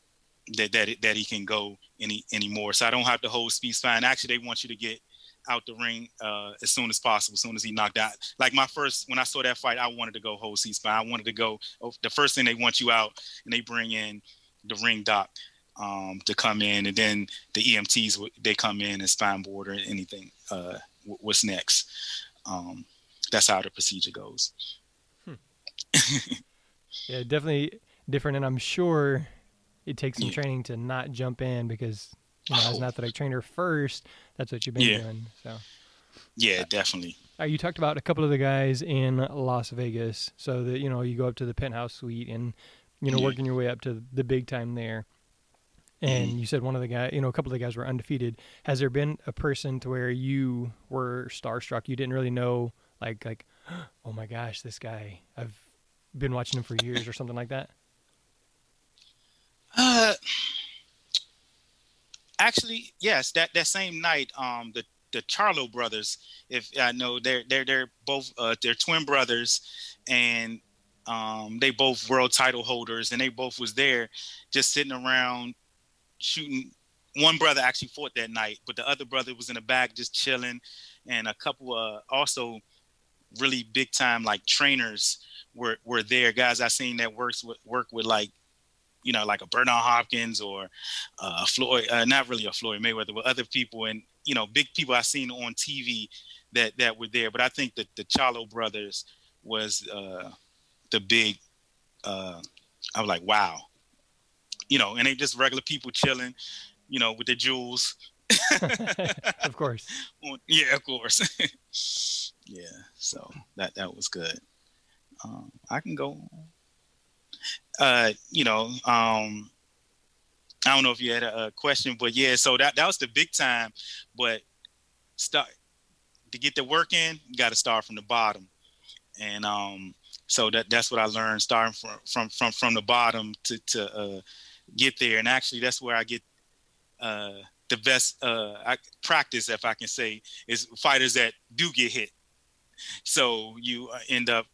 that 0.56 0.72
that 0.72 0.88
that 1.02 1.16
he 1.16 1.24
can 1.24 1.44
go 1.44 1.76
any 2.00 2.24
anymore. 2.32 2.72
So 2.72 2.86
I 2.86 2.90
don't 2.90 3.04
have 3.04 3.20
to 3.22 3.28
hold 3.28 3.52
C-spine. 3.52 4.04
Actually, 4.04 4.38
they 4.38 4.46
want 4.46 4.62
you 4.62 4.68
to 4.68 4.76
get 4.76 5.00
out 5.48 5.64
the 5.66 5.74
ring 5.74 6.08
uh, 6.20 6.52
as 6.62 6.70
soon 6.70 6.90
as 6.90 6.98
possible, 6.98 7.34
as 7.34 7.40
soon 7.40 7.54
as 7.54 7.62
he 7.62 7.72
knocked 7.72 7.98
out. 7.98 8.12
Like 8.38 8.54
my 8.54 8.66
first, 8.66 9.08
when 9.08 9.18
I 9.18 9.24
saw 9.24 9.42
that 9.42 9.58
fight, 9.58 9.78
I 9.78 9.88
wanted 9.88 10.14
to 10.14 10.20
go 10.20 10.36
hold 10.36 10.58
C-spine. 10.58 11.06
I 11.06 11.10
wanted 11.10 11.26
to 11.26 11.32
go. 11.32 11.58
Oh, 11.82 11.92
the 12.02 12.10
first 12.10 12.34
thing 12.34 12.44
they 12.44 12.54
want 12.54 12.80
you 12.80 12.90
out, 12.90 13.12
and 13.44 13.52
they 13.52 13.60
bring 13.60 13.92
in 13.92 14.22
the 14.64 14.80
ring 14.82 15.02
doc 15.02 15.30
um, 15.76 16.20
to 16.26 16.34
come 16.34 16.62
in, 16.62 16.86
and 16.86 16.96
then 16.96 17.26
the 17.54 17.62
EMTs 17.62 18.28
they 18.40 18.54
come 18.54 18.80
in 18.80 19.00
and 19.00 19.10
spine 19.10 19.42
board 19.42 19.68
or 19.68 19.76
anything. 19.86 20.30
Uh, 20.50 20.78
what's 21.04 21.44
next? 21.44 21.90
Um, 22.46 22.84
that's 23.30 23.48
how 23.48 23.62
the 23.62 23.70
procedure 23.70 24.10
goes. 24.10 24.52
Hmm. 25.24 25.34
yeah, 27.08 27.22
definitely 27.26 27.80
different, 28.08 28.36
and 28.36 28.46
I'm 28.46 28.58
sure 28.58 29.26
it 29.86 29.96
takes 29.96 30.18
some 30.18 30.28
yeah. 30.28 30.34
training 30.34 30.62
to 30.64 30.76
not 30.76 31.10
jump 31.10 31.42
in 31.42 31.68
because 31.68 32.14
you 32.48 32.56
know, 32.56 32.62
oh. 32.64 32.70
as 32.70 32.78
an 32.78 32.84
athletic 32.84 33.14
trainer 33.14 33.40
first, 33.40 34.06
that's 34.36 34.52
what 34.52 34.66
you've 34.66 34.74
been 34.74 34.88
yeah. 34.88 34.98
doing. 34.98 35.26
So. 35.42 35.56
Yeah, 36.36 36.64
definitely. 36.68 37.16
Uh, 37.40 37.44
you 37.44 37.58
talked 37.58 37.78
about 37.78 37.96
a 37.96 38.00
couple 38.00 38.22
of 38.22 38.30
the 38.30 38.38
guys 38.38 38.82
in 38.82 39.16
Las 39.16 39.70
Vegas, 39.70 40.30
so 40.36 40.62
that 40.64 40.78
you 40.78 40.88
know 40.88 41.02
you 41.02 41.16
go 41.16 41.26
up 41.26 41.34
to 41.36 41.46
the 41.46 41.54
penthouse 41.54 41.94
suite 41.94 42.28
and 42.28 42.54
you 43.04 43.10
know, 43.10 43.18
yeah. 43.18 43.24
working 43.24 43.44
your 43.44 43.54
way 43.54 43.68
up 43.68 43.80
to 43.82 44.02
the 44.12 44.24
big 44.24 44.46
time 44.46 44.74
there. 44.74 45.06
And 46.00 46.30
mm-hmm. 46.30 46.38
you 46.38 46.46
said 46.46 46.62
one 46.62 46.74
of 46.74 46.80
the 46.80 46.88
guys, 46.88 47.10
you 47.12 47.20
know, 47.20 47.28
a 47.28 47.32
couple 47.32 47.52
of 47.52 47.58
the 47.58 47.64
guys 47.64 47.76
were 47.76 47.86
undefeated. 47.86 48.40
Has 48.64 48.78
there 48.78 48.90
been 48.90 49.18
a 49.26 49.32
person 49.32 49.80
to 49.80 49.90
where 49.90 50.10
you 50.10 50.72
were 50.88 51.28
starstruck? 51.30 51.88
You 51.88 51.96
didn't 51.96 52.12
really 52.12 52.30
know, 52.30 52.72
like, 53.00 53.24
like, 53.24 53.46
oh 54.04 54.12
my 54.12 54.26
gosh, 54.26 54.62
this 54.62 54.78
guy. 54.78 55.20
I've 55.36 55.56
been 56.16 56.34
watching 56.34 56.58
him 56.58 56.64
for 56.64 56.76
years, 56.82 57.08
or 57.08 57.12
something 57.12 57.36
like 57.36 57.48
that. 57.48 57.70
Uh, 59.76 60.14
actually, 62.38 62.92
yes. 63.00 63.32
That 63.32 63.50
that 63.54 63.66
same 63.66 64.00
night, 64.00 64.32
um, 64.36 64.72
the 64.74 64.84
the 65.12 65.22
Charlo 65.22 65.70
brothers. 65.70 66.18
If 66.48 66.70
I 66.80 66.92
know, 66.92 67.18
they're 67.18 67.42
they're 67.48 67.64
they're 67.64 67.90
both 68.06 68.32
uh, 68.38 68.54
they're 68.62 68.74
twin 68.74 69.04
brothers, 69.04 69.96
and 70.08 70.60
um, 71.06 71.58
they 71.60 71.70
both 71.70 72.08
world 72.08 72.32
title 72.32 72.62
holders, 72.62 73.12
and 73.12 73.20
they 73.20 73.28
both 73.28 73.58
was 73.58 73.74
there, 73.74 74.08
just 74.52 74.72
sitting 74.72 74.92
around 74.92 75.54
shooting. 76.18 76.70
One 77.16 77.38
brother 77.38 77.60
actually 77.60 77.88
fought 77.88 78.12
that 78.16 78.30
night, 78.30 78.58
but 78.66 78.74
the 78.74 78.88
other 78.88 79.04
brother 79.04 79.34
was 79.34 79.48
in 79.48 79.54
the 79.54 79.60
back 79.60 79.94
just 79.94 80.12
chilling, 80.12 80.60
and 81.06 81.28
a 81.28 81.34
couple 81.34 81.76
of 81.76 82.02
also 82.10 82.58
really 83.40 83.64
big 83.72 83.90
time 83.92 84.22
like 84.24 84.44
trainers 84.46 85.18
were 85.54 85.76
were 85.84 86.02
there. 86.02 86.32
Guys 86.32 86.60
I 86.60 86.68
seen 86.68 86.96
that 86.98 87.14
works 87.14 87.44
with 87.44 87.58
work 87.64 87.88
with 87.92 88.04
like 88.04 88.30
you 89.04 89.12
know, 89.12 89.24
like 89.24 89.42
a 89.42 89.46
Bernard 89.46 89.82
Hopkins 89.82 90.40
or 90.40 90.68
uh, 91.20 91.44
Floyd, 91.46 91.88
uh, 91.90 92.04
not 92.04 92.28
really 92.28 92.46
a 92.46 92.52
Floyd 92.52 92.82
Mayweather, 92.82 93.14
but 93.14 93.26
other 93.26 93.44
people 93.44 93.84
and, 93.84 94.02
you 94.24 94.34
know, 94.34 94.46
big 94.46 94.66
people 94.74 94.94
I've 94.94 95.06
seen 95.06 95.30
on 95.30 95.54
TV 95.54 96.08
that 96.52 96.76
that 96.78 96.98
were 96.98 97.08
there. 97.12 97.30
But 97.30 97.42
I 97.42 97.48
think 97.48 97.74
that 97.76 97.88
the 97.96 98.04
Charlo 98.04 98.48
brothers 98.50 99.04
was 99.44 99.86
uh, 99.92 100.30
the 100.90 101.00
big. 101.00 101.38
Uh, 102.02 102.40
I 102.94 103.00
was 103.00 103.08
like, 103.08 103.22
wow, 103.22 103.58
you 104.68 104.78
know, 104.78 104.96
and 104.96 105.06
they 105.06 105.14
just 105.14 105.38
regular 105.38 105.62
people 105.62 105.90
chilling, 105.90 106.34
you 106.88 106.98
know, 106.98 107.12
with 107.12 107.26
their 107.26 107.36
jewels. 107.36 107.94
of 109.42 109.54
course. 109.54 109.86
yeah, 110.48 110.74
of 110.74 110.84
course. 110.84 111.20
yeah, 112.46 112.66
so 112.94 113.30
that 113.56 113.74
that 113.74 113.94
was 113.94 114.08
good. 114.08 114.38
Um, 115.24 115.52
I 115.70 115.80
can 115.80 115.94
go. 115.94 116.18
Uh, 117.78 118.12
you 118.30 118.44
know, 118.44 118.66
um, 118.84 119.50
I 120.66 120.74
don't 120.74 120.84
know 120.84 120.92
if 120.92 121.00
you 121.00 121.12
had 121.12 121.22
a, 121.22 121.46
a, 121.46 121.50
question, 121.50 121.96
but 121.98 122.14
yeah, 122.14 122.36
so 122.36 122.56
that 122.56 122.76
that 122.76 122.86
was 122.86 122.98
the 122.98 123.08
big 123.08 123.32
time. 123.32 123.72
But 124.16 124.40
start 125.16 125.48
to 126.32 126.38
get 126.38 126.54
the 126.54 126.64
work 126.64 126.92
in, 126.92 127.18
you 127.28 127.36
got 127.36 127.50
to 127.50 127.56
start 127.56 127.84
from 127.84 127.96
the 127.96 128.02
bottom, 128.02 128.48
and 129.20 129.44
um, 129.44 129.94
so 130.26 130.50
that 130.50 130.70
that's 130.70 130.90
what 130.90 131.00
I 131.00 131.06
learned, 131.06 131.42
starting 131.42 131.74
from 131.74 131.98
from 132.06 132.28
from 132.30 132.52
from 132.52 132.74
the 132.74 132.82
bottom 132.82 133.34
to 133.44 133.58
to 133.58 133.96
uh, 133.96 134.20
get 134.76 134.98
there. 134.98 135.18
And 135.18 135.28
actually, 135.28 135.60
that's 135.60 135.82
where 135.82 135.96
I 135.96 136.04
get 136.04 136.22
uh, 137.00 137.32
the 137.68 137.76
best 137.78 138.22
uh, 138.22 138.54
I, 138.64 138.76
practice, 139.02 139.48
if 139.48 139.64
I 139.64 139.74
can 139.74 139.88
say, 139.88 140.22
is 140.48 140.66
fighters 140.76 141.14
that 141.14 141.34
do 141.54 141.70
get 141.72 141.92
hit. 141.92 142.10
So 143.04 143.56
you 143.60 143.88
uh, 143.88 143.98
end 144.08 144.30
up 144.30 144.46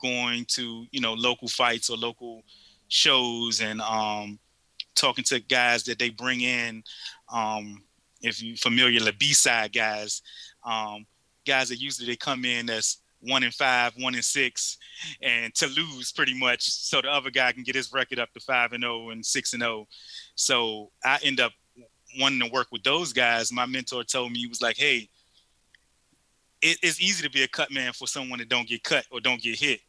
going 0.00 0.44
to 0.46 0.86
you 0.90 1.00
know 1.00 1.14
local 1.14 1.48
fights 1.48 1.90
or 1.90 1.96
local 1.96 2.42
shows 2.88 3.60
and 3.60 3.80
um, 3.80 4.38
talking 4.94 5.24
to 5.24 5.40
guys 5.40 5.84
that 5.84 5.98
they 5.98 6.10
bring 6.10 6.40
in. 6.40 6.82
Um, 7.32 7.82
if 8.20 8.42
you 8.42 8.56
familiar, 8.56 9.00
the 9.00 9.12
B 9.12 9.32
side 9.32 9.72
guys, 9.72 10.22
um, 10.64 11.06
guys 11.46 11.68
that 11.68 11.80
usually 11.80 12.06
they 12.06 12.16
come 12.16 12.44
in 12.44 12.68
as 12.68 12.98
one 13.20 13.42
in 13.42 13.50
five, 13.50 13.92
one 13.98 14.14
in 14.14 14.22
six, 14.22 14.78
and 15.22 15.54
to 15.54 15.66
lose 15.68 16.12
pretty 16.12 16.38
much, 16.38 16.62
so 16.62 17.00
the 17.00 17.10
other 17.10 17.30
guy 17.30 17.52
can 17.52 17.62
get 17.62 17.74
his 17.74 17.92
record 17.92 18.18
up 18.18 18.32
to 18.32 18.40
five 18.40 18.72
and 18.72 18.82
zero 18.82 19.06
oh 19.06 19.10
and 19.10 19.24
six 19.24 19.52
and 19.52 19.62
zero. 19.62 19.72
Oh. 19.72 19.86
So 20.34 20.90
I 21.04 21.18
end 21.22 21.40
up 21.40 21.52
wanting 22.18 22.40
to 22.40 22.52
work 22.52 22.68
with 22.72 22.82
those 22.82 23.12
guys. 23.12 23.52
My 23.52 23.66
mentor 23.66 24.04
told 24.04 24.32
me 24.32 24.40
he 24.40 24.46
was 24.46 24.62
like, 24.62 24.76
"Hey, 24.76 25.08
it, 26.62 26.78
it's 26.82 27.00
easy 27.00 27.22
to 27.22 27.30
be 27.30 27.42
a 27.42 27.48
cut 27.48 27.70
man 27.70 27.92
for 27.92 28.06
someone 28.06 28.38
that 28.38 28.48
don't 28.48 28.68
get 28.68 28.82
cut 28.82 29.06
or 29.10 29.20
don't 29.20 29.42
get 29.42 29.58
hit. 29.58 29.80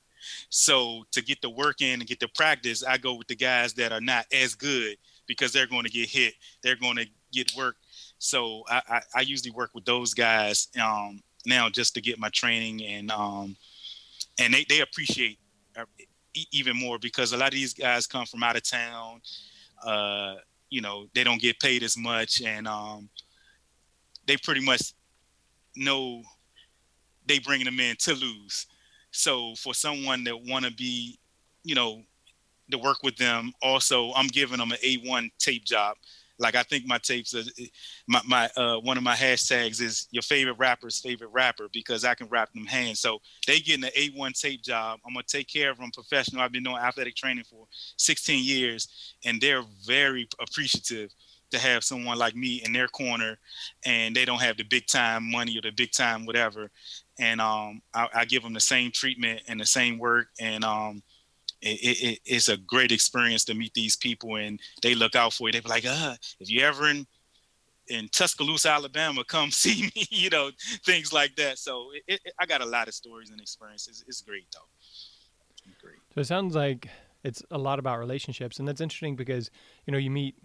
So 0.50 1.06
to 1.12 1.22
get 1.22 1.42
the 1.42 1.50
work 1.50 1.82
in 1.82 2.00
and 2.00 2.08
get 2.08 2.20
the 2.20 2.28
practice, 2.30 2.84
I 2.84 2.98
go 2.98 3.16
with 3.16 3.28
the 3.28 3.36
guys 3.36 3.74
that 3.74 3.92
are 3.92 4.02
not 4.02 4.26
as 4.34 4.56
good 4.56 4.98
because 5.28 5.54
they're 5.54 5.68
going 5.68 5.84
to 5.84 5.90
get 5.90 6.10
hit. 6.10 6.34
They're 6.64 6.76
going 6.76 6.98
to 6.98 7.06
get 7.32 7.52
work. 7.56 7.76
So 8.18 8.64
I, 8.70 8.82
I, 8.90 9.02
I 9.16 9.22
usually 9.22 9.52
work 9.52 9.72
with 9.74 9.86
those 9.86 10.14
guys 10.14 10.68
um, 10.82 11.22
now 11.46 11.70
just 11.70 11.94
to 11.96 12.02
get 12.02 12.20
my 12.20 12.30
training 12.30 12.84
and 12.84 13.12
um, 13.12 13.56
and 14.40 14.54
they, 14.54 14.66
they 14.70 14.82
appreciate 14.82 15.40
uh, 15.78 15.86
even 16.52 16.78
more 16.78 17.00
because 17.00 17.34
a 17.34 17.38
lot 17.38 17.48
of 17.48 17.54
these 17.54 17.74
guys 17.74 18.08
come 18.08 18.26
from 18.26 18.44
out 18.44 18.56
of 18.56 18.64
town. 18.64 19.22
Uh, 19.86 20.36
you 20.70 20.82
know, 20.82 21.08
they 21.14 21.24
don't 21.24 21.42
get 21.42 21.60
paid 21.60 21.84
as 21.84 21.98
much 21.98 22.42
and 22.42 22.68
um, 22.68 23.10
they 24.28 24.38
pretty 24.38 24.62
much 24.62 24.94
know 25.76 26.22
they 27.26 27.40
bringing 27.40 27.66
them 27.66 27.80
in 27.80 27.96
to 27.98 28.14
lose. 28.14 28.68
So 29.12 29.56
for 29.56 29.74
someone 29.74 30.24
that 30.26 30.36
want 30.46 30.66
to 30.66 30.72
be, 30.72 31.20
you 31.64 31.76
know, 31.76 32.02
to 32.72 32.78
work 32.78 33.04
with 33.04 33.16
them, 33.18 33.52
also 33.62 34.12
I'm 34.14 34.28
giving 34.28 34.60
them 34.60 34.72
an 34.72 34.78
A1 34.84 35.32
tape 35.40 35.66
job. 35.66 35.98
Like 36.42 36.56
I 36.56 36.64
think 36.64 36.86
my 36.86 36.98
tapes, 37.00 37.36
are, 37.36 37.44
my 38.08 38.22
my 38.26 38.50
uh, 38.56 38.78
one 38.78 38.96
of 38.98 39.04
my 39.04 39.16
hashtags 39.16 39.82
is 39.82 40.08
your 40.12 40.22
favorite 40.22 40.58
rapper's 40.58 41.00
favorite 41.00 41.32
rapper 41.34 41.68
because 41.74 42.06
I 42.06 42.16
can 42.16 42.30
wrap 42.30 42.54
them 42.54 42.66
hands. 42.66 43.02
So 43.02 43.20
they 43.46 43.60
getting 43.60 43.84
an 43.84 43.92
A1 43.98 44.40
tape 44.40 44.64
job. 44.64 45.00
I'm 45.06 45.14
gonna 45.14 45.26
take 45.28 45.50
care 45.50 45.70
of 45.70 45.78
them 45.80 45.92
professional. 45.92 46.42
I've 46.42 46.54
been 46.54 46.64
doing 46.64 46.78
athletic 46.78 47.16
training 47.16 47.44
for 47.44 47.68
16 47.98 48.42
years, 48.42 49.16
and 49.26 49.42
they're 49.42 49.64
very 49.86 50.30
appreciative 50.40 51.14
to 51.52 51.60
have 51.60 51.84
someone 51.84 52.18
like 52.18 52.36
me 52.36 52.62
in 52.64 52.74
their 52.74 52.88
corner, 52.88 53.38
and 53.86 54.16
they 54.16 54.26
don't 54.26 54.42
have 54.42 54.58
the 54.58 54.64
big 54.64 54.88
time 54.88 55.30
money 55.30 55.58
or 55.58 55.62
the 55.62 55.72
big 55.72 55.92
time 55.92 56.26
whatever, 56.26 56.70
and 57.20 57.42
um, 57.42 57.82
I, 57.94 58.08
I, 58.14 58.26
give 58.26 58.44
them 58.44 58.54
the 58.54 58.60
same 58.60 58.92
treatment 58.92 59.42
and 59.48 59.60
the 59.60 59.66
same 59.66 59.98
work, 59.98 60.28
and 60.40 60.64
um, 60.64 61.04
it, 61.62 61.98
it, 62.02 62.20
it's 62.26 62.48
a 62.48 62.58
great 62.58 62.92
experience 62.92 63.44
to 63.46 63.54
meet 63.54 63.74
these 63.74 63.96
people, 63.96 64.36
and 64.36 64.60
they 64.82 64.96
look 64.96 65.16
out 65.16 65.34
for 65.34 65.48
you. 65.48 65.54
They 65.54 65.60
be 65.60 65.70
like, 65.70 65.86
uh, 65.86 66.16
if 66.40 66.50
you 66.50 66.62
ever 66.62 66.90
in 66.90 67.06
in 67.90 68.08
Tuscaloosa, 68.10 68.70
Alabama, 68.70 69.24
come 69.24 69.52
see 69.52 69.90
me, 69.96 70.06
you 70.10 70.30
know, 70.30 70.52
things 70.86 71.12
like 71.12 71.36
that. 71.36 71.58
So 71.58 71.90
it, 72.08 72.22
I 72.40 72.46
got 72.46 72.62
a 72.62 72.66
lot 72.66 72.88
of 72.88 72.94
stories 72.94 73.32
and 73.32 73.42
experiences. 73.42 74.04
It's 74.08 74.22
great 74.22 74.46
though. 74.54 75.72
Great. 75.82 75.98
So 76.14 76.22
it 76.22 76.26
sounds 76.26 76.56
like 76.56 76.88
it's 77.24 77.44
a 77.52 77.58
lot 77.58 77.80
about 77.80 78.00
relationships, 78.00 78.60
and 78.60 78.68
that's 78.68 78.82
interesting 78.82 79.16
because 79.16 79.52
you 79.86 79.92
know 79.92 79.98
you 79.98 80.10
meet 80.10 80.36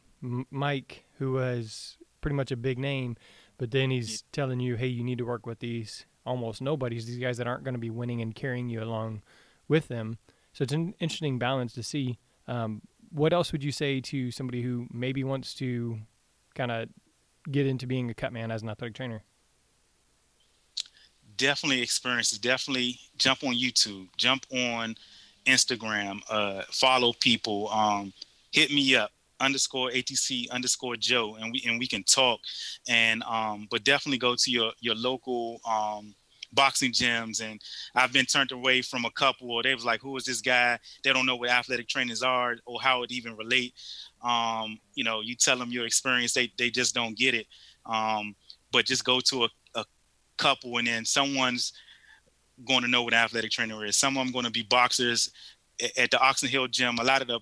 Mike, 0.50 1.04
who 1.18 1.32
was 1.32 1.96
pretty 2.20 2.34
much 2.34 2.50
a 2.50 2.56
big 2.56 2.78
name, 2.78 3.16
but 3.58 3.70
then 3.70 3.90
he's 3.90 4.10
yeah. 4.10 4.18
telling 4.32 4.60
you, 4.60 4.76
hey, 4.76 4.86
you 4.86 5.04
need 5.04 5.18
to 5.18 5.24
work 5.24 5.46
with 5.46 5.58
these 5.58 6.06
almost 6.24 6.62
nobodies, 6.62 7.06
these 7.06 7.18
guys 7.18 7.36
that 7.36 7.46
aren't 7.46 7.64
going 7.64 7.74
to 7.74 7.80
be 7.80 7.90
winning 7.90 8.22
and 8.22 8.34
carrying 8.34 8.68
you 8.68 8.82
along 8.82 9.22
with 9.68 9.88
them. 9.88 10.18
So 10.52 10.62
it's 10.62 10.72
an 10.72 10.94
interesting 10.98 11.38
balance 11.38 11.72
to 11.74 11.82
see. 11.82 12.18
Um, 12.48 12.82
what 13.10 13.32
else 13.32 13.52
would 13.52 13.62
you 13.62 13.72
say 13.72 14.00
to 14.00 14.30
somebody 14.30 14.62
who 14.62 14.86
maybe 14.90 15.22
wants 15.22 15.54
to 15.56 15.98
kind 16.54 16.70
of 16.70 16.88
get 17.50 17.66
into 17.66 17.86
being 17.86 18.10
a 18.10 18.14
cut 18.14 18.32
man 18.32 18.50
as 18.50 18.62
an 18.62 18.70
athletic 18.70 18.94
trainer? 18.94 19.22
Definitely 21.36 21.82
experience. 21.82 22.30
Definitely 22.30 22.98
jump 23.18 23.44
on 23.44 23.54
YouTube, 23.54 24.08
jump 24.16 24.46
on 24.50 24.96
Instagram, 25.46 26.20
uh, 26.30 26.62
follow 26.70 27.12
people, 27.12 27.68
um, 27.68 28.12
hit 28.50 28.70
me 28.70 28.96
up 28.96 29.10
underscore 29.44 29.90
ATC 29.90 30.50
underscore 30.50 30.96
Joe, 30.96 31.36
and 31.40 31.52
we 31.52 31.62
and 31.66 31.78
we 31.78 31.86
can 31.86 32.02
talk. 32.04 32.40
And 32.88 33.22
um, 33.24 33.68
but 33.70 33.84
definitely 33.84 34.18
go 34.18 34.34
to 34.36 34.50
your 34.50 34.72
your 34.80 34.94
local 34.94 35.60
um, 35.68 36.14
boxing 36.52 36.92
gyms. 36.92 37.42
And 37.42 37.60
I've 37.94 38.12
been 38.12 38.26
turned 38.26 38.52
away 38.52 38.82
from 38.82 39.04
a 39.04 39.10
couple, 39.10 39.50
or 39.50 39.62
they 39.62 39.74
was 39.74 39.84
like, 39.84 40.00
"Who 40.00 40.16
is 40.16 40.24
this 40.24 40.40
guy?" 40.40 40.78
They 41.02 41.12
don't 41.12 41.26
know 41.26 41.36
what 41.36 41.50
athletic 41.50 41.88
trainers 41.88 42.22
are 42.22 42.56
or 42.66 42.80
how 42.80 43.02
it 43.02 43.12
even 43.12 43.36
relate. 43.36 43.74
Um, 44.22 44.78
you 44.94 45.04
know, 45.04 45.20
you 45.20 45.34
tell 45.34 45.58
them 45.58 45.70
your 45.70 45.86
experience, 45.86 46.32
they 46.32 46.52
they 46.58 46.70
just 46.70 46.94
don't 46.94 47.16
get 47.16 47.34
it. 47.34 47.46
Um, 47.86 48.34
but 48.72 48.86
just 48.86 49.04
go 49.04 49.20
to 49.20 49.44
a, 49.44 49.48
a 49.74 49.84
couple, 50.36 50.78
and 50.78 50.86
then 50.86 51.04
someone's 51.04 51.72
going 52.66 52.82
to 52.82 52.88
know 52.88 53.02
what 53.02 53.14
athletic 53.14 53.50
trainer 53.50 53.84
is. 53.84 53.96
Some 53.96 54.16
of 54.16 54.24
them 54.24 54.32
going 54.32 54.44
to 54.44 54.50
be 54.50 54.62
boxers 54.62 55.30
at 55.96 56.10
the 56.10 56.20
Oxon 56.20 56.48
Hill 56.48 56.68
gym. 56.68 56.98
A 56.98 57.04
lot 57.04 57.22
of 57.22 57.28
the 57.28 57.40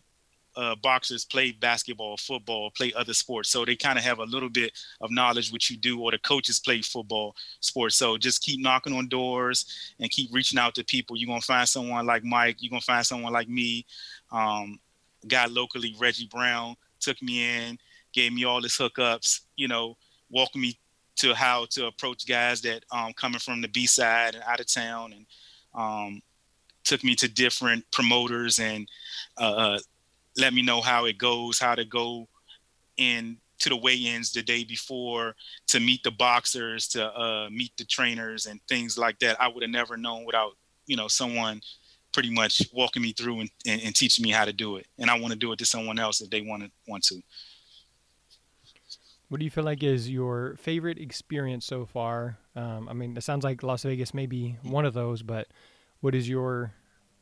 uh, 0.56 0.74
boxers 0.76 1.24
play 1.24 1.52
basketball, 1.52 2.16
football, 2.16 2.70
play 2.70 2.92
other 2.94 3.14
sports. 3.14 3.48
So 3.48 3.64
they 3.64 3.76
kind 3.76 3.98
of 3.98 4.04
have 4.04 4.18
a 4.18 4.24
little 4.24 4.48
bit 4.48 4.72
of 5.00 5.10
knowledge 5.10 5.52
what 5.52 5.68
you 5.70 5.76
do, 5.76 6.00
or 6.00 6.10
the 6.10 6.18
coaches 6.18 6.60
play 6.60 6.82
football, 6.82 7.34
sports. 7.60 7.96
So 7.96 8.18
just 8.18 8.42
keep 8.42 8.60
knocking 8.60 8.94
on 8.94 9.08
doors 9.08 9.92
and 9.98 10.10
keep 10.10 10.32
reaching 10.32 10.58
out 10.58 10.74
to 10.76 10.84
people. 10.84 11.16
You're 11.16 11.28
gonna 11.28 11.40
find 11.40 11.68
someone 11.68 12.06
like 12.06 12.24
Mike. 12.24 12.56
You're 12.60 12.70
gonna 12.70 12.80
find 12.80 13.06
someone 13.06 13.32
like 13.32 13.48
me. 13.48 13.86
Um, 14.30 14.78
guy 15.26 15.46
locally, 15.46 15.94
Reggie 15.98 16.28
Brown, 16.28 16.76
took 17.00 17.20
me 17.22 17.68
in, 17.68 17.78
gave 18.12 18.32
me 18.32 18.44
all 18.44 18.62
his 18.62 18.72
hookups. 18.72 19.40
You 19.56 19.68
know, 19.68 19.96
walked 20.30 20.56
me 20.56 20.78
to 21.16 21.34
how 21.34 21.66
to 21.70 21.86
approach 21.86 22.26
guys 22.26 22.60
that 22.62 22.84
um, 22.90 23.12
coming 23.14 23.38
from 23.38 23.60
the 23.60 23.68
B 23.68 23.86
side 23.86 24.34
and 24.34 24.44
out 24.44 24.60
of 24.60 24.66
town, 24.66 25.12
and 25.12 25.26
um, 25.74 26.22
took 26.84 27.04
me 27.04 27.14
to 27.16 27.28
different 27.28 27.88
promoters 27.90 28.58
and 28.58 28.88
uh, 29.38 29.52
uh 29.52 29.78
let 30.36 30.54
me 30.54 30.62
know 30.62 30.80
how 30.80 31.04
it 31.04 31.18
goes, 31.18 31.58
how 31.58 31.74
to 31.74 31.84
go 31.84 32.28
in 32.96 33.38
to 33.58 33.68
the 33.68 33.76
weigh-ins 33.76 34.32
the 34.32 34.42
day 34.42 34.64
before 34.64 35.34
to 35.68 35.78
meet 35.78 36.02
the 36.02 36.10
boxers, 36.10 36.88
to 36.88 37.06
uh, 37.16 37.48
meet 37.50 37.72
the 37.76 37.84
trainers 37.84 38.46
and 38.46 38.60
things 38.68 38.98
like 38.98 39.18
that. 39.20 39.40
I 39.40 39.48
would 39.48 39.62
have 39.62 39.70
never 39.70 39.96
known 39.96 40.24
without 40.24 40.52
you 40.86 40.96
know 40.96 41.08
someone 41.08 41.60
pretty 42.12 42.30
much 42.30 42.62
walking 42.72 43.02
me 43.02 43.12
through 43.12 43.40
and, 43.40 43.50
and, 43.66 43.80
and 43.82 43.96
teaching 43.96 44.22
me 44.22 44.30
how 44.30 44.44
to 44.44 44.52
do 44.52 44.76
it. 44.76 44.86
And 44.98 45.10
I 45.10 45.18
want 45.18 45.32
to 45.32 45.38
do 45.38 45.52
it 45.52 45.58
to 45.60 45.64
someone 45.64 45.98
else 45.98 46.20
if 46.20 46.30
they 46.30 46.42
want 46.42 46.64
to 46.64 46.70
want 46.86 47.04
to. 47.04 47.22
What 49.28 49.38
do 49.38 49.46
you 49.46 49.50
feel 49.50 49.64
like 49.64 49.82
is 49.82 50.10
your 50.10 50.56
favorite 50.58 50.98
experience 50.98 51.64
so 51.64 51.86
far? 51.86 52.36
Um, 52.54 52.86
I 52.86 52.92
mean, 52.92 53.16
it 53.16 53.22
sounds 53.22 53.44
like 53.44 53.62
Las 53.62 53.82
Vegas 53.82 54.12
may 54.12 54.26
be 54.26 54.58
one 54.62 54.84
of 54.84 54.92
those, 54.92 55.22
but 55.22 55.48
what 56.00 56.14
is 56.14 56.28
your 56.28 56.74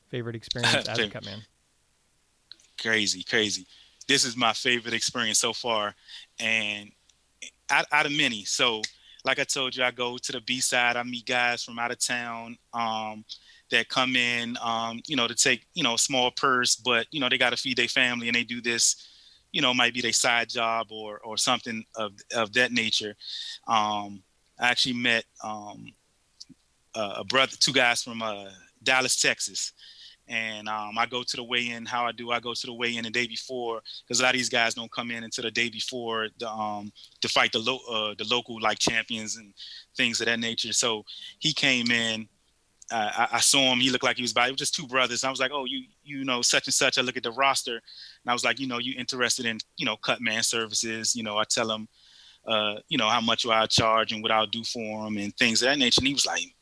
favorite 0.08 0.34
experience 0.34 0.88
as 0.88 0.98
a 0.98 1.08
cut 1.08 1.24
man? 1.24 1.42
Crazy, 2.80 3.22
crazy. 3.22 3.66
This 4.08 4.24
is 4.24 4.36
my 4.36 4.52
favorite 4.52 4.94
experience 4.94 5.38
so 5.38 5.52
far, 5.52 5.94
and 6.38 6.90
out, 7.70 7.86
out 7.92 8.06
of 8.06 8.12
many. 8.12 8.44
So, 8.44 8.82
like 9.24 9.38
I 9.38 9.44
told 9.44 9.76
you, 9.76 9.84
I 9.84 9.90
go 9.90 10.16
to 10.18 10.32
the 10.32 10.40
B 10.40 10.60
side. 10.60 10.96
I 10.96 11.02
meet 11.02 11.26
guys 11.26 11.62
from 11.62 11.78
out 11.78 11.90
of 11.90 11.98
town 11.98 12.56
um, 12.72 13.24
that 13.70 13.88
come 13.88 14.16
in, 14.16 14.56
um, 14.62 15.00
you 15.06 15.16
know, 15.16 15.28
to 15.28 15.34
take 15.34 15.66
you 15.74 15.82
know 15.82 15.94
a 15.94 15.98
small 15.98 16.30
purse, 16.30 16.74
but 16.76 17.06
you 17.10 17.20
know 17.20 17.28
they 17.28 17.38
got 17.38 17.50
to 17.50 17.56
feed 17.56 17.76
their 17.76 17.88
family, 17.88 18.28
and 18.28 18.34
they 18.34 18.44
do 18.44 18.60
this. 18.60 19.06
You 19.52 19.62
know, 19.62 19.74
might 19.74 19.94
be 19.94 20.00
their 20.00 20.12
side 20.12 20.48
job 20.48 20.88
or 20.90 21.18
or 21.18 21.36
something 21.36 21.84
of 21.96 22.12
of 22.34 22.52
that 22.54 22.72
nature. 22.72 23.14
Um, 23.66 24.22
I 24.58 24.68
actually 24.70 24.94
met 24.94 25.24
um, 25.42 25.92
a 26.94 27.24
brother, 27.24 27.56
two 27.58 27.72
guys 27.72 28.02
from 28.02 28.22
uh, 28.22 28.50
Dallas, 28.82 29.20
Texas. 29.20 29.72
And 30.30 30.68
um, 30.68 30.96
I 30.96 31.06
go 31.06 31.24
to 31.24 31.36
the 31.36 31.42
weigh-in. 31.42 31.84
How 31.84 32.06
I 32.06 32.12
do? 32.12 32.30
I 32.30 32.38
go 32.38 32.54
to 32.54 32.66
the 32.66 32.72
weigh-in 32.72 33.02
the 33.02 33.10
day 33.10 33.26
before 33.26 33.82
because 34.06 34.20
a 34.20 34.22
lot 34.22 34.32
of 34.32 34.38
these 34.38 34.48
guys 34.48 34.74
don't 34.74 34.90
come 34.92 35.10
in 35.10 35.24
until 35.24 35.42
the 35.42 35.50
day 35.50 35.68
before 35.68 36.28
the, 36.38 36.48
um, 36.48 36.92
to 37.20 37.28
fight 37.28 37.50
the 37.50 37.58
lo- 37.58 37.80
uh, 37.90 38.14
the 38.16 38.24
local 38.30 38.60
like 38.60 38.78
champions 38.78 39.36
and 39.36 39.52
things 39.96 40.20
of 40.20 40.26
that 40.26 40.38
nature. 40.38 40.72
So 40.72 41.04
he 41.40 41.52
came 41.52 41.90
in. 41.90 42.28
Uh, 42.92 43.10
I, 43.16 43.28
I, 43.34 43.40
saw 43.40 43.72
him. 43.72 43.78
He 43.78 43.90
looked 43.90 44.04
like 44.04 44.16
he 44.16 44.22
was 44.22 44.32
by. 44.32 44.46
It 44.46 44.52
was 44.52 44.58
just 44.58 44.74
two 44.74 44.86
brothers. 44.86 45.24
I 45.24 45.30
was 45.30 45.40
like, 45.40 45.52
oh, 45.52 45.64
you 45.64 45.84
you 46.04 46.24
know 46.24 46.42
such 46.42 46.66
and 46.68 46.74
such. 46.74 46.96
I 46.96 47.02
look 47.02 47.16
at 47.16 47.22
the 47.24 47.32
roster, 47.32 47.74
and 47.74 48.28
I 48.28 48.32
was 48.32 48.44
like, 48.44 48.60
you 48.60 48.68
know, 48.68 48.78
you 48.78 48.94
interested 48.96 49.46
in 49.46 49.58
you 49.76 49.86
know 49.86 49.96
cut 49.96 50.20
man 50.20 50.42
services? 50.44 51.14
You 51.14 51.24
know, 51.24 51.38
I 51.38 51.44
tell 51.44 51.70
him, 51.70 51.88
uh, 52.46 52.76
you 52.88 52.98
know, 52.98 53.08
how 53.08 53.20
much 53.20 53.46
I 53.46 53.66
charge 53.66 54.12
and 54.12 54.22
what 54.22 54.32
I'll 54.32 54.46
do 54.46 54.64
for 54.64 55.06
him 55.06 55.16
and 55.18 55.36
things 55.36 55.62
of 55.62 55.66
that 55.66 55.78
nature. 55.78 56.00
And 56.00 56.08
he 56.08 56.14
was 56.14 56.26
like, 56.26 56.54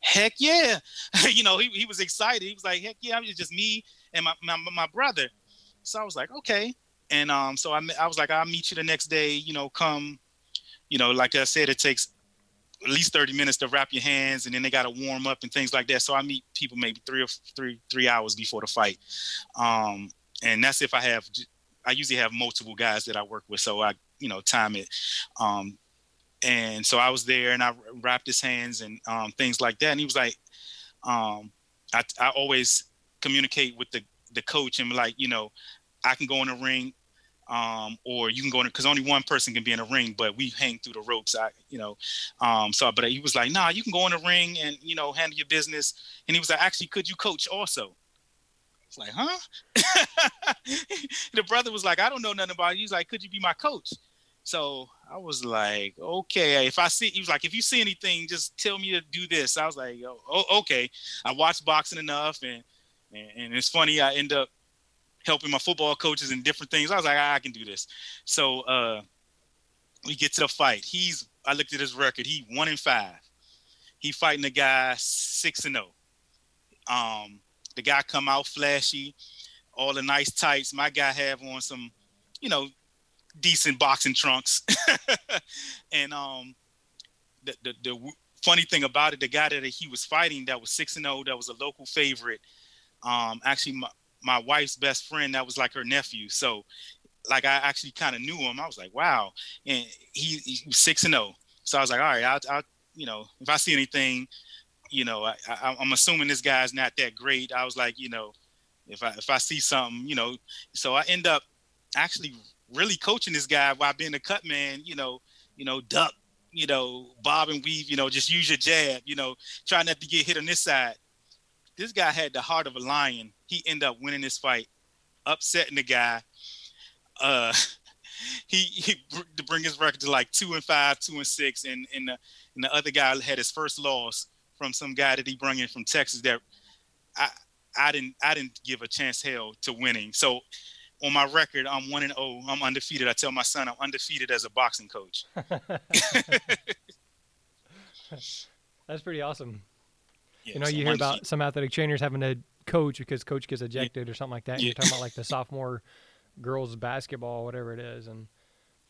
heck 0.00 0.34
yeah. 0.38 0.78
you 1.30 1.42
know, 1.42 1.58
he, 1.58 1.68
he 1.68 1.86
was 1.86 2.00
excited. 2.00 2.42
He 2.42 2.54
was 2.54 2.64
like, 2.64 2.82
heck 2.82 2.96
yeah, 3.00 3.18
it 3.18 3.20
was 3.20 3.36
just 3.36 3.52
me 3.52 3.84
and 4.12 4.24
my, 4.24 4.34
my, 4.42 4.56
my 4.74 4.86
brother. 4.92 5.28
So 5.82 6.00
I 6.00 6.04
was 6.04 6.16
like, 6.16 6.30
okay. 6.38 6.74
And 7.10 7.30
um, 7.30 7.56
so 7.56 7.72
I, 7.72 7.80
I 8.00 8.06
was 8.06 8.18
like, 8.18 8.30
I'll 8.30 8.44
meet 8.44 8.70
you 8.70 8.74
the 8.74 8.84
next 8.84 9.06
day, 9.06 9.32
you 9.32 9.52
know, 9.52 9.68
come, 9.68 10.18
you 10.88 10.98
know, 10.98 11.10
like 11.10 11.34
I 11.34 11.44
said, 11.44 11.68
it 11.68 11.78
takes 11.78 12.12
at 12.82 12.90
least 12.90 13.12
30 13.12 13.32
minutes 13.32 13.58
to 13.58 13.68
wrap 13.68 13.88
your 13.92 14.02
hands 14.02 14.46
and 14.46 14.54
then 14.54 14.62
they 14.62 14.70
got 14.70 14.84
to 14.84 15.06
warm 15.06 15.26
up 15.26 15.38
and 15.42 15.52
things 15.52 15.72
like 15.72 15.86
that. 15.88 16.02
So 16.02 16.14
I 16.14 16.22
meet 16.22 16.44
people 16.54 16.76
maybe 16.76 17.02
three 17.04 17.22
or 17.22 17.26
three, 17.56 17.80
three 17.90 18.08
hours 18.08 18.34
before 18.34 18.60
the 18.60 18.66
fight. 18.66 18.98
Um, 19.56 20.08
and 20.42 20.62
that's 20.62 20.80
if 20.80 20.94
I 20.94 21.00
have, 21.00 21.28
I 21.84 21.92
usually 21.92 22.18
have 22.18 22.32
multiple 22.32 22.74
guys 22.74 23.04
that 23.04 23.16
I 23.16 23.22
work 23.22 23.44
with. 23.48 23.60
So 23.60 23.82
I, 23.82 23.94
you 24.18 24.28
know, 24.28 24.40
time 24.40 24.76
it. 24.76 24.88
Um, 25.38 25.78
and 26.42 26.84
so 26.84 26.98
I 26.98 27.10
was 27.10 27.24
there 27.24 27.52
and 27.52 27.62
I 27.62 27.74
wrapped 28.00 28.26
his 28.26 28.40
hands 28.40 28.80
and 28.80 29.00
um, 29.06 29.32
things 29.32 29.60
like 29.60 29.78
that. 29.80 29.90
And 29.90 30.00
he 30.00 30.06
was 30.06 30.16
like, 30.16 30.36
um, 31.04 31.50
I, 31.92 32.02
I 32.18 32.30
always 32.30 32.84
communicate 33.20 33.76
with 33.76 33.90
the, 33.90 34.02
the 34.32 34.42
coach 34.42 34.78
and 34.78 34.92
like, 34.92 35.14
you 35.16 35.28
know, 35.28 35.52
I 36.04 36.14
can 36.14 36.26
go 36.26 36.42
in 36.42 36.48
a 36.48 36.56
ring 36.56 36.94
um, 37.48 37.98
or 38.04 38.30
you 38.30 38.42
can 38.42 38.50
go 38.50 38.60
in 38.60 38.68
because 38.68 38.86
only 38.86 39.02
one 39.02 39.24
person 39.24 39.52
can 39.52 39.64
be 39.64 39.72
in 39.72 39.80
a 39.80 39.84
ring, 39.84 40.14
but 40.16 40.36
we 40.36 40.50
hang 40.50 40.78
through 40.78 40.92
the 40.94 41.02
ropes. 41.02 41.34
I, 41.34 41.50
you 41.68 41.78
know, 41.78 41.98
um, 42.40 42.72
so 42.72 42.90
but 42.92 43.10
he 43.10 43.18
was 43.18 43.34
like, 43.34 43.50
nah, 43.50 43.70
you 43.70 43.82
can 43.82 43.92
go 43.92 44.06
in 44.06 44.12
a 44.12 44.18
ring 44.18 44.56
and 44.58 44.76
you 44.80 44.94
know 44.94 45.12
handle 45.12 45.36
your 45.36 45.46
business. 45.46 45.94
And 46.28 46.34
he 46.36 46.38
was 46.38 46.48
like, 46.48 46.62
actually, 46.62 46.86
could 46.86 47.08
you 47.08 47.16
coach 47.16 47.48
also? 47.48 47.96
It's 48.86 48.98
like, 48.98 49.10
huh? 49.10 49.38
the 51.34 51.42
brother 51.44 51.72
was 51.72 51.84
like, 51.84 52.00
I 52.00 52.08
don't 52.08 52.22
know 52.22 52.32
nothing 52.32 52.52
about 52.52 52.72
it. 52.72 52.78
He's 52.78 52.92
like, 52.92 53.08
could 53.08 53.22
you 53.22 53.30
be 53.30 53.40
my 53.40 53.52
coach? 53.52 53.92
So 54.50 54.88
I 55.08 55.16
was 55.16 55.44
like, 55.44 55.94
okay, 55.96 56.66
if 56.66 56.76
I 56.76 56.88
see, 56.88 57.06
he 57.06 57.20
was 57.20 57.28
like, 57.28 57.44
if 57.44 57.54
you 57.54 57.62
see 57.62 57.80
anything, 57.80 58.26
just 58.26 58.58
tell 58.58 58.80
me 58.80 58.90
to 58.90 59.00
do 59.00 59.28
this. 59.28 59.56
I 59.56 59.64
was 59.64 59.76
like, 59.76 59.96
oh, 60.04 60.44
okay. 60.58 60.90
I 61.24 61.30
watched 61.30 61.64
boxing 61.64 62.00
enough, 62.00 62.40
and, 62.42 62.64
and, 63.12 63.28
and 63.36 63.54
it's 63.54 63.68
funny. 63.68 64.00
I 64.00 64.14
end 64.14 64.32
up 64.32 64.48
helping 65.24 65.52
my 65.52 65.58
football 65.58 65.94
coaches 65.94 66.32
and 66.32 66.42
different 66.42 66.68
things. 66.68 66.90
I 66.90 66.96
was 66.96 67.04
like, 67.04 67.16
I 67.16 67.38
can 67.38 67.52
do 67.52 67.64
this. 67.64 67.86
So 68.24 68.62
uh, 68.62 69.02
we 70.04 70.16
get 70.16 70.32
to 70.32 70.40
the 70.40 70.48
fight. 70.48 70.84
He's, 70.84 71.28
I 71.46 71.52
looked 71.52 71.72
at 71.72 71.78
his 71.78 71.94
record. 71.94 72.26
He 72.26 72.44
one 72.50 72.66
in 72.66 72.76
five. 72.76 73.20
He 73.98 74.10
fighting 74.10 74.42
the 74.42 74.50
guy 74.50 74.96
six 74.98 75.64
and 75.64 75.76
zero. 75.76 75.94
Oh. 76.88 77.22
Um, 77.22 77.38
the 77.76 77.82
guy 77.82 78.02
come 78.02 78.28
out 78.28 78.48
flashy, 78.48 79.14
all 79.72 79.94
the 79.94 80.02
nice 80.02 80.32
tights. 80.32 80.74
My 80.74 80.90
guy 80.90 81.12
have 81.12 81.40
on 81.40 81.60
some, 81.60 81.92
you 82.40 82.48
know, 82.48 82.66
decent 83.40 83.78
boxing 83.78 84.14
trunks. 84.14 84.62
and 85.92 86.12
um, 86.12 86.54
the, 87.44 87.54
the, 87.62 87.74
the 87.82 88.12
funny 88.44 88.62
thing 88.62 88.84
about 88.84 89.12
it, 89.12 89.20
the 89.20 89.28
guy 89.28 89.48
that 89.48 89.64
he 89.64 89.88
was 89.88 90.04
fighting 90.04 90.44
that 90.46 90.60
was 90.60 90.70
six 90.70 90.96
and 90.96 91.04
zero, 91.04 91.18
oh, 91.18 91.24
that 91.24 91.36
was 91.36 91.48
a 91.48 91.54
local 91.54 91.86
favorite. 91.86 92.40
Um, 93.02 93.40
actually, 93.44 93.76
my, 93.76 93.88
my 94.22 94.38
wife's 94.38 94.76
best 94.76 95.08
friend, 95.08 95.34
that 95.34 95.46
was 95.46 95.56
like 95.56 95.72
her 95.72 95.84
nephew. 95.84 96.28
So, 96.28 96.64
like, 97.28 97.44
I 97.44 97.56
actually 97.62 97.92
kind 97.92 98.16
of 98.16 98.22
knew 98.22 98.36
him. 98.36 98.60
I 98.60 98.66
was 98.66 98.78
like, 98.78 98.94
wow. 98.94 99.32
And 99.66 99.86
he, 100.12 100.38
he 100.38 100.62
was 100.66 100.78
six 100.78 101.04
and 101.04 101.14
zero. 101.14 101.28
Oh. 101.30 101.34
So 101.64 101.78
I 101.78 101.80
was 101.80 101.90
like, 101.90 102.00
all 102.00 102.06
right, 102.06 102.24
I'll, 102.24 102.40
I'll, 102.50 102.62
you 102.94 103.06
know, 103.06 103.24
if 103.40 103.48
I 103.48 103.56
see 103.56 103.72
anything, 103.72 104.26
you 104.90 105.04
know, 105.04 105.24
I, 105.24 105.36
I, 105.48 105.76
I'm 105.78 105.92
assuming 105.92 106.28
this 106.28 106.40
guy's 106.40 106.74
not 106.74 106.92
that 106.96 107.14
great. 107.14 107.52
I 107.52 107.64
was 107.64 107.76
like, 107.76 107.98
you 107.98 108.08
know, 108.08 108.32
if 108.88 109.02
I 109.02 109.10
if 109.10 109.30
I 109.30 109.38
see 109.38 109.60
something, 109.60 110.06
you 110.06 110.16
know, 110.16 110.36
so 110.74 110.94
I 110.94 111.04
end 111.06 111.26
up 111.26 111.42
actually 111.96 112.34
really 112.74 112.96
coaching 112.96 113.32
this 113.32 113.46
guy 113.46 113.72
while 113.72 113.92
being 113.92 114.14
a 114.14 114.20
cut 114.20 114.44
man, 114.44 114.80
you 114.84 114.94
know, 114.94 115.20
you 115.56 115.64
know, 115.64 115.80
duck, 115.80 116.12
you 116.52 116.66
know, 116.66 117.12
bob 117.22 117.48
and 117.48 117.64
weave, 117.64 117.90
you 117.90 117.96
know, 117.96 118.08
just 118.08 118.30
use 118.30 118.48
your 118.48 118.58
jab, 118.58 119.02
you 119.04 119.14
know, 119.14 119.34
try 119.66 119.82
not 119.82 120.00
to 120.00 120.06
get 120.06 120.26
hit 120.26 120.36
on 120.36 120.44
this 120.44 120.60
side. 120.60 120.96
This 121.76 121.92
guy 121.92 122.10
had 122.10 122.32
the 122.32 122.40
heart 122.40 122.66
of 122.66 122.76
a 122.76 122.80
lion. 122.80 123.32
He 123.46 123.62
ended 123.66 123.88
up 123.88 123.96
winning 124.00 124.20
this 124.20 124.38
fight, 124.38 124.68
upsetting 125.26 125.76
the 125.76 125.82
guy. 125.82 126.22
Uh, 127.20 127.52
he 128.46 128.58
he 128.58 128.96
to 129.36 129.42
bring 129.44 129.64
his 129.64 129.80
record 129.80 130.00
to 130.00 130.10
like 130.10 130.30
two 130.30 130.54
and 130.54 130.64
five, 130.64 130.98
two 130.98 131.16
and 131.16 131.26
six, 131.26 131.64
and 131.64 131.86
and 131.94 132.08
the, 132.08 132.18
and 132.54 132.64
the 132.64 132.74
other 132.74 132.90
guy 132.90 133.18
had 133.20 133.38
his 133.38 133.50
first 133.50 133.78
loss 133.78 134.26
from 134.56 134.72
some 134.72 134.94
guy 134.94 135.16
that 135.16 135.26
he 135.26 135.36
brought 135.36 135.58
in 135.58 135.68
from 135.68 135.84
Texas 135.84 136.20
that 136.22 136.40
I 137.16 137.28
I 137.78 137.92
didn't 137.92 138.14
I 138.22 138.34
didn't 138.34 138.60
give 138.64 138.82
a 138.82 138.88
chance 138.88 139.22
hell 139.22 139.54
to 139.62 139.72
winning. 139.72 140.12
So 140.12 140.40
on 141.02 141.12
my 141.12 141.24
record, 141.26 141.66
I'm 141.66 141.90
one 141.90 142.02
and 142.02 142.12
oh. 142.16 142.42
I'm 142.48 142.62
undefeated. 142.62 143.08
I 143.08 143.12
tell 143.12 143.32
my 143.32 143.42
son 143.42 143.68
I'm 143.68 143.74
undefeated 143.80 144.30
as 144.30 144.44
a 144.44 144.50
boxing 144.50 144.88
coach. 144.88 145.24
That's 148.86 149.02
pretty 149.02 149.22
awesome. 149.22 149.62
Yeah, 150.44 150.54
you 150.54 150.60
know, 150.60 150.66
so 150.66 150.72
you 150.72 150.84
hear 150.84 150.94
about 150.94 151.26
some 151.26 151.42
athletic 151.42 151.70
trainers 151.70 152.00
having 152.00 152.20
to 152.20 152.38
coach 152.66 152.98
because 152.98 153.24
coach 153.24 153.46
gets 153.46 153.62
ejected 153.62 154.06
yeah. 154.06 154.10
or 154.10 154.14
something 154.14 154.32
like 154.32 154.44
that. 154.44 154.60
Yeah. 154.60 154.66
You're 154.66 154.74
talking 154.74 154.90
about 154.90 155.00
like 155.00 155.14
the 155.14 155.24
sophomore 155.32 155.82
girls 156.40 156.76
basketball, 156.76 157.44
whatever 157.44 157.72
it 157.72 157.80
is, 157.80 158.06
and 158.08 158.26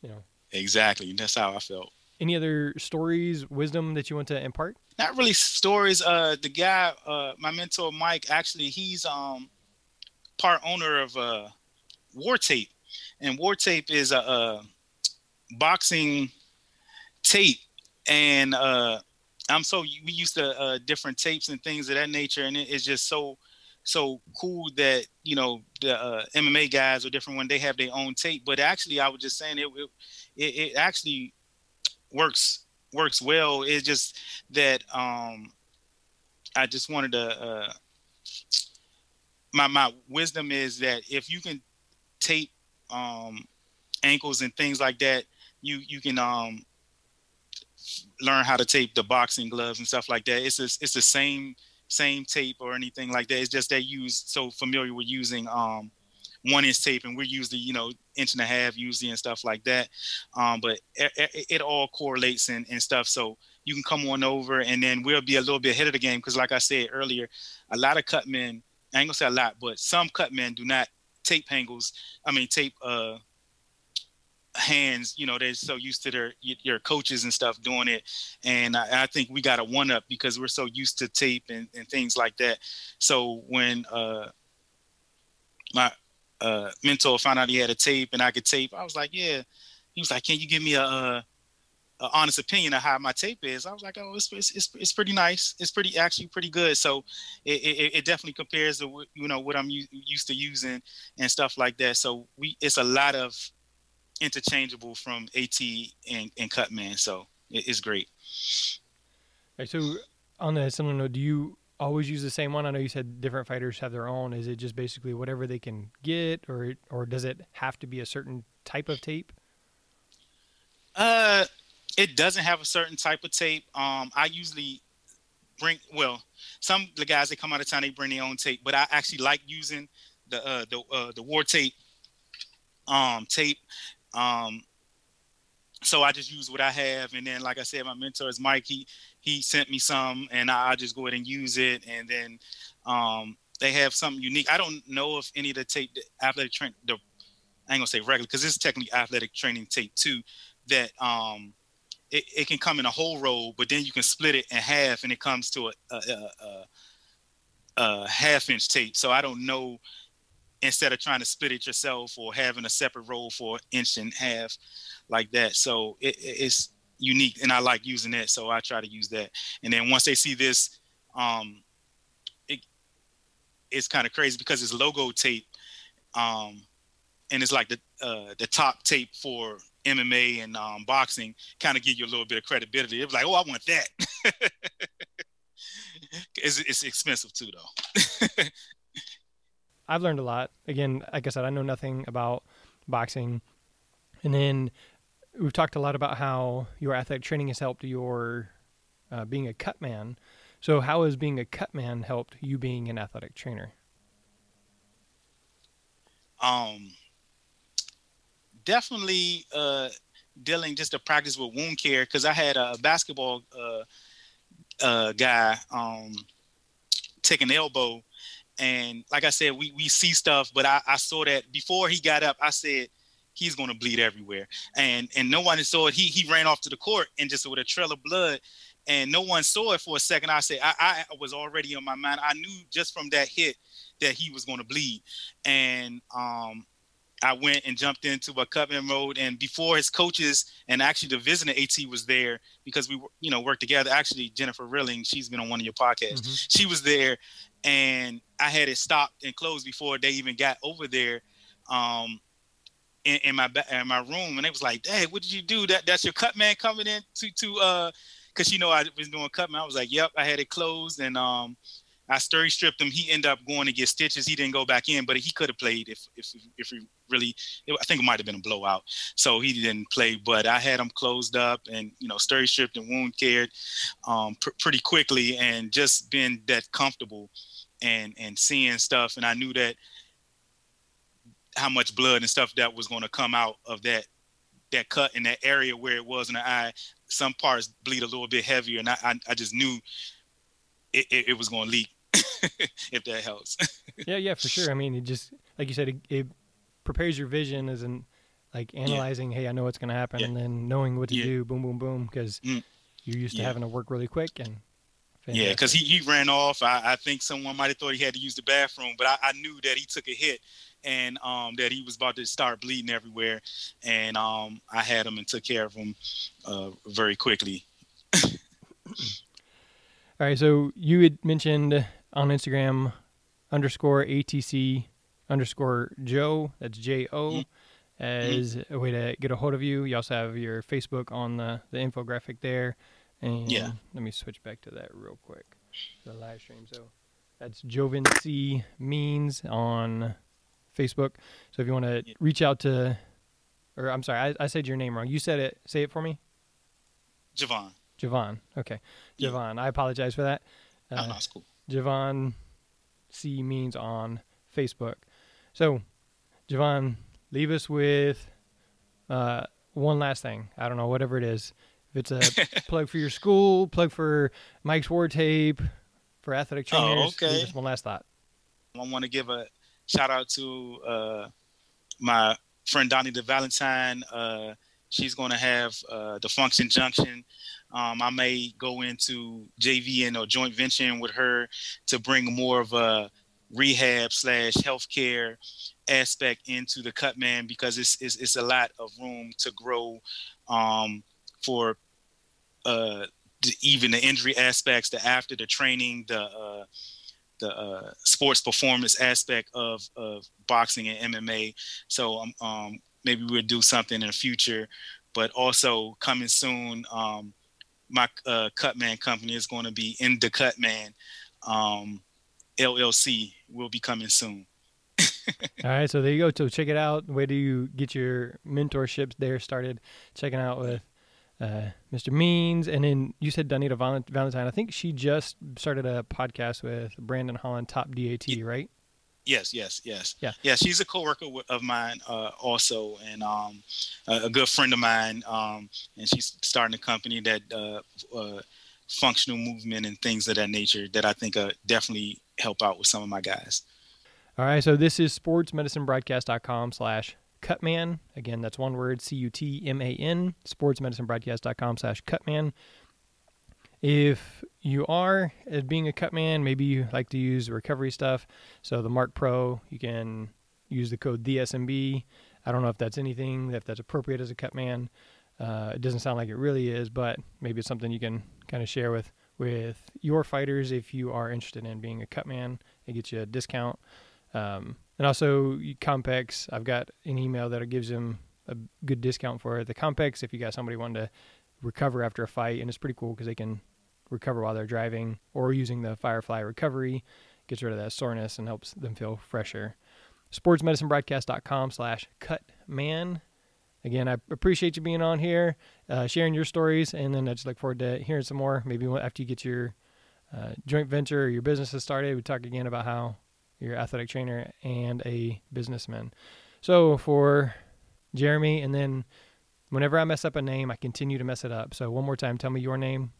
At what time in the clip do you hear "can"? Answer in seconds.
41.40-41.60, 46.00-46.18, 63.74-63.82, 90.22-90.38, 115.58-115.90, 152.46-152.58, 153.92-154.02, 459.78-460.30, 468.00-468.22, 483.34-483.62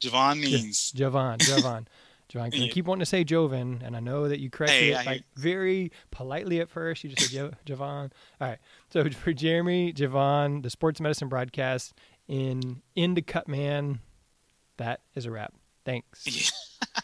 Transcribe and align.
Javon 0.00 0.40
means. 0.40 0.92
Javon, 0.92 1.38
Javon. 1.38 1.86
Javon, 2.32 2.64
I 2.64 2.68
keep 2.72 2.86
wanting 2.86 3.00
to 3.00 3.06
say 3.06 3.24
Joven, 3.24 3.82
and 3.84 3.96
I 3.96 4.00
know 4.00 4.28
that 4.28 4.40
you 4.40 4.50
corrected 4.50 4.94
hey, 4.94 5.00
it 5.00 5.06
like 5.06 5.22
very 5.36 5.92
politely 6.10 6.60
at 6.60 6.68
first. 6.68 7.04
You 7.04 7.10
just 7.10 7.32
said 7.32 7.56
Javon. 7.64 8.10
All 8.40 8.48
right. 8.48 8.58
So 8.90 9.08
for 9.10 9.32
Jeremy, 9.32 9.92
Javon, 9.92 10.62
the 10.62 10.70
sports 10.70 11.00
medicine 11.00 11.28
broadcast 11.28 11.94
in 12.28 12.82
Into 12.94 13.22
Cut 13.22 13.46
Man, 13.48 14.00
that 14.78 15.00
is 15.14 15.26
a 15.26 15.30
wrap. 15.30 15.54
Thanks. 15.84 16.24
Yeah. 16.96 17.00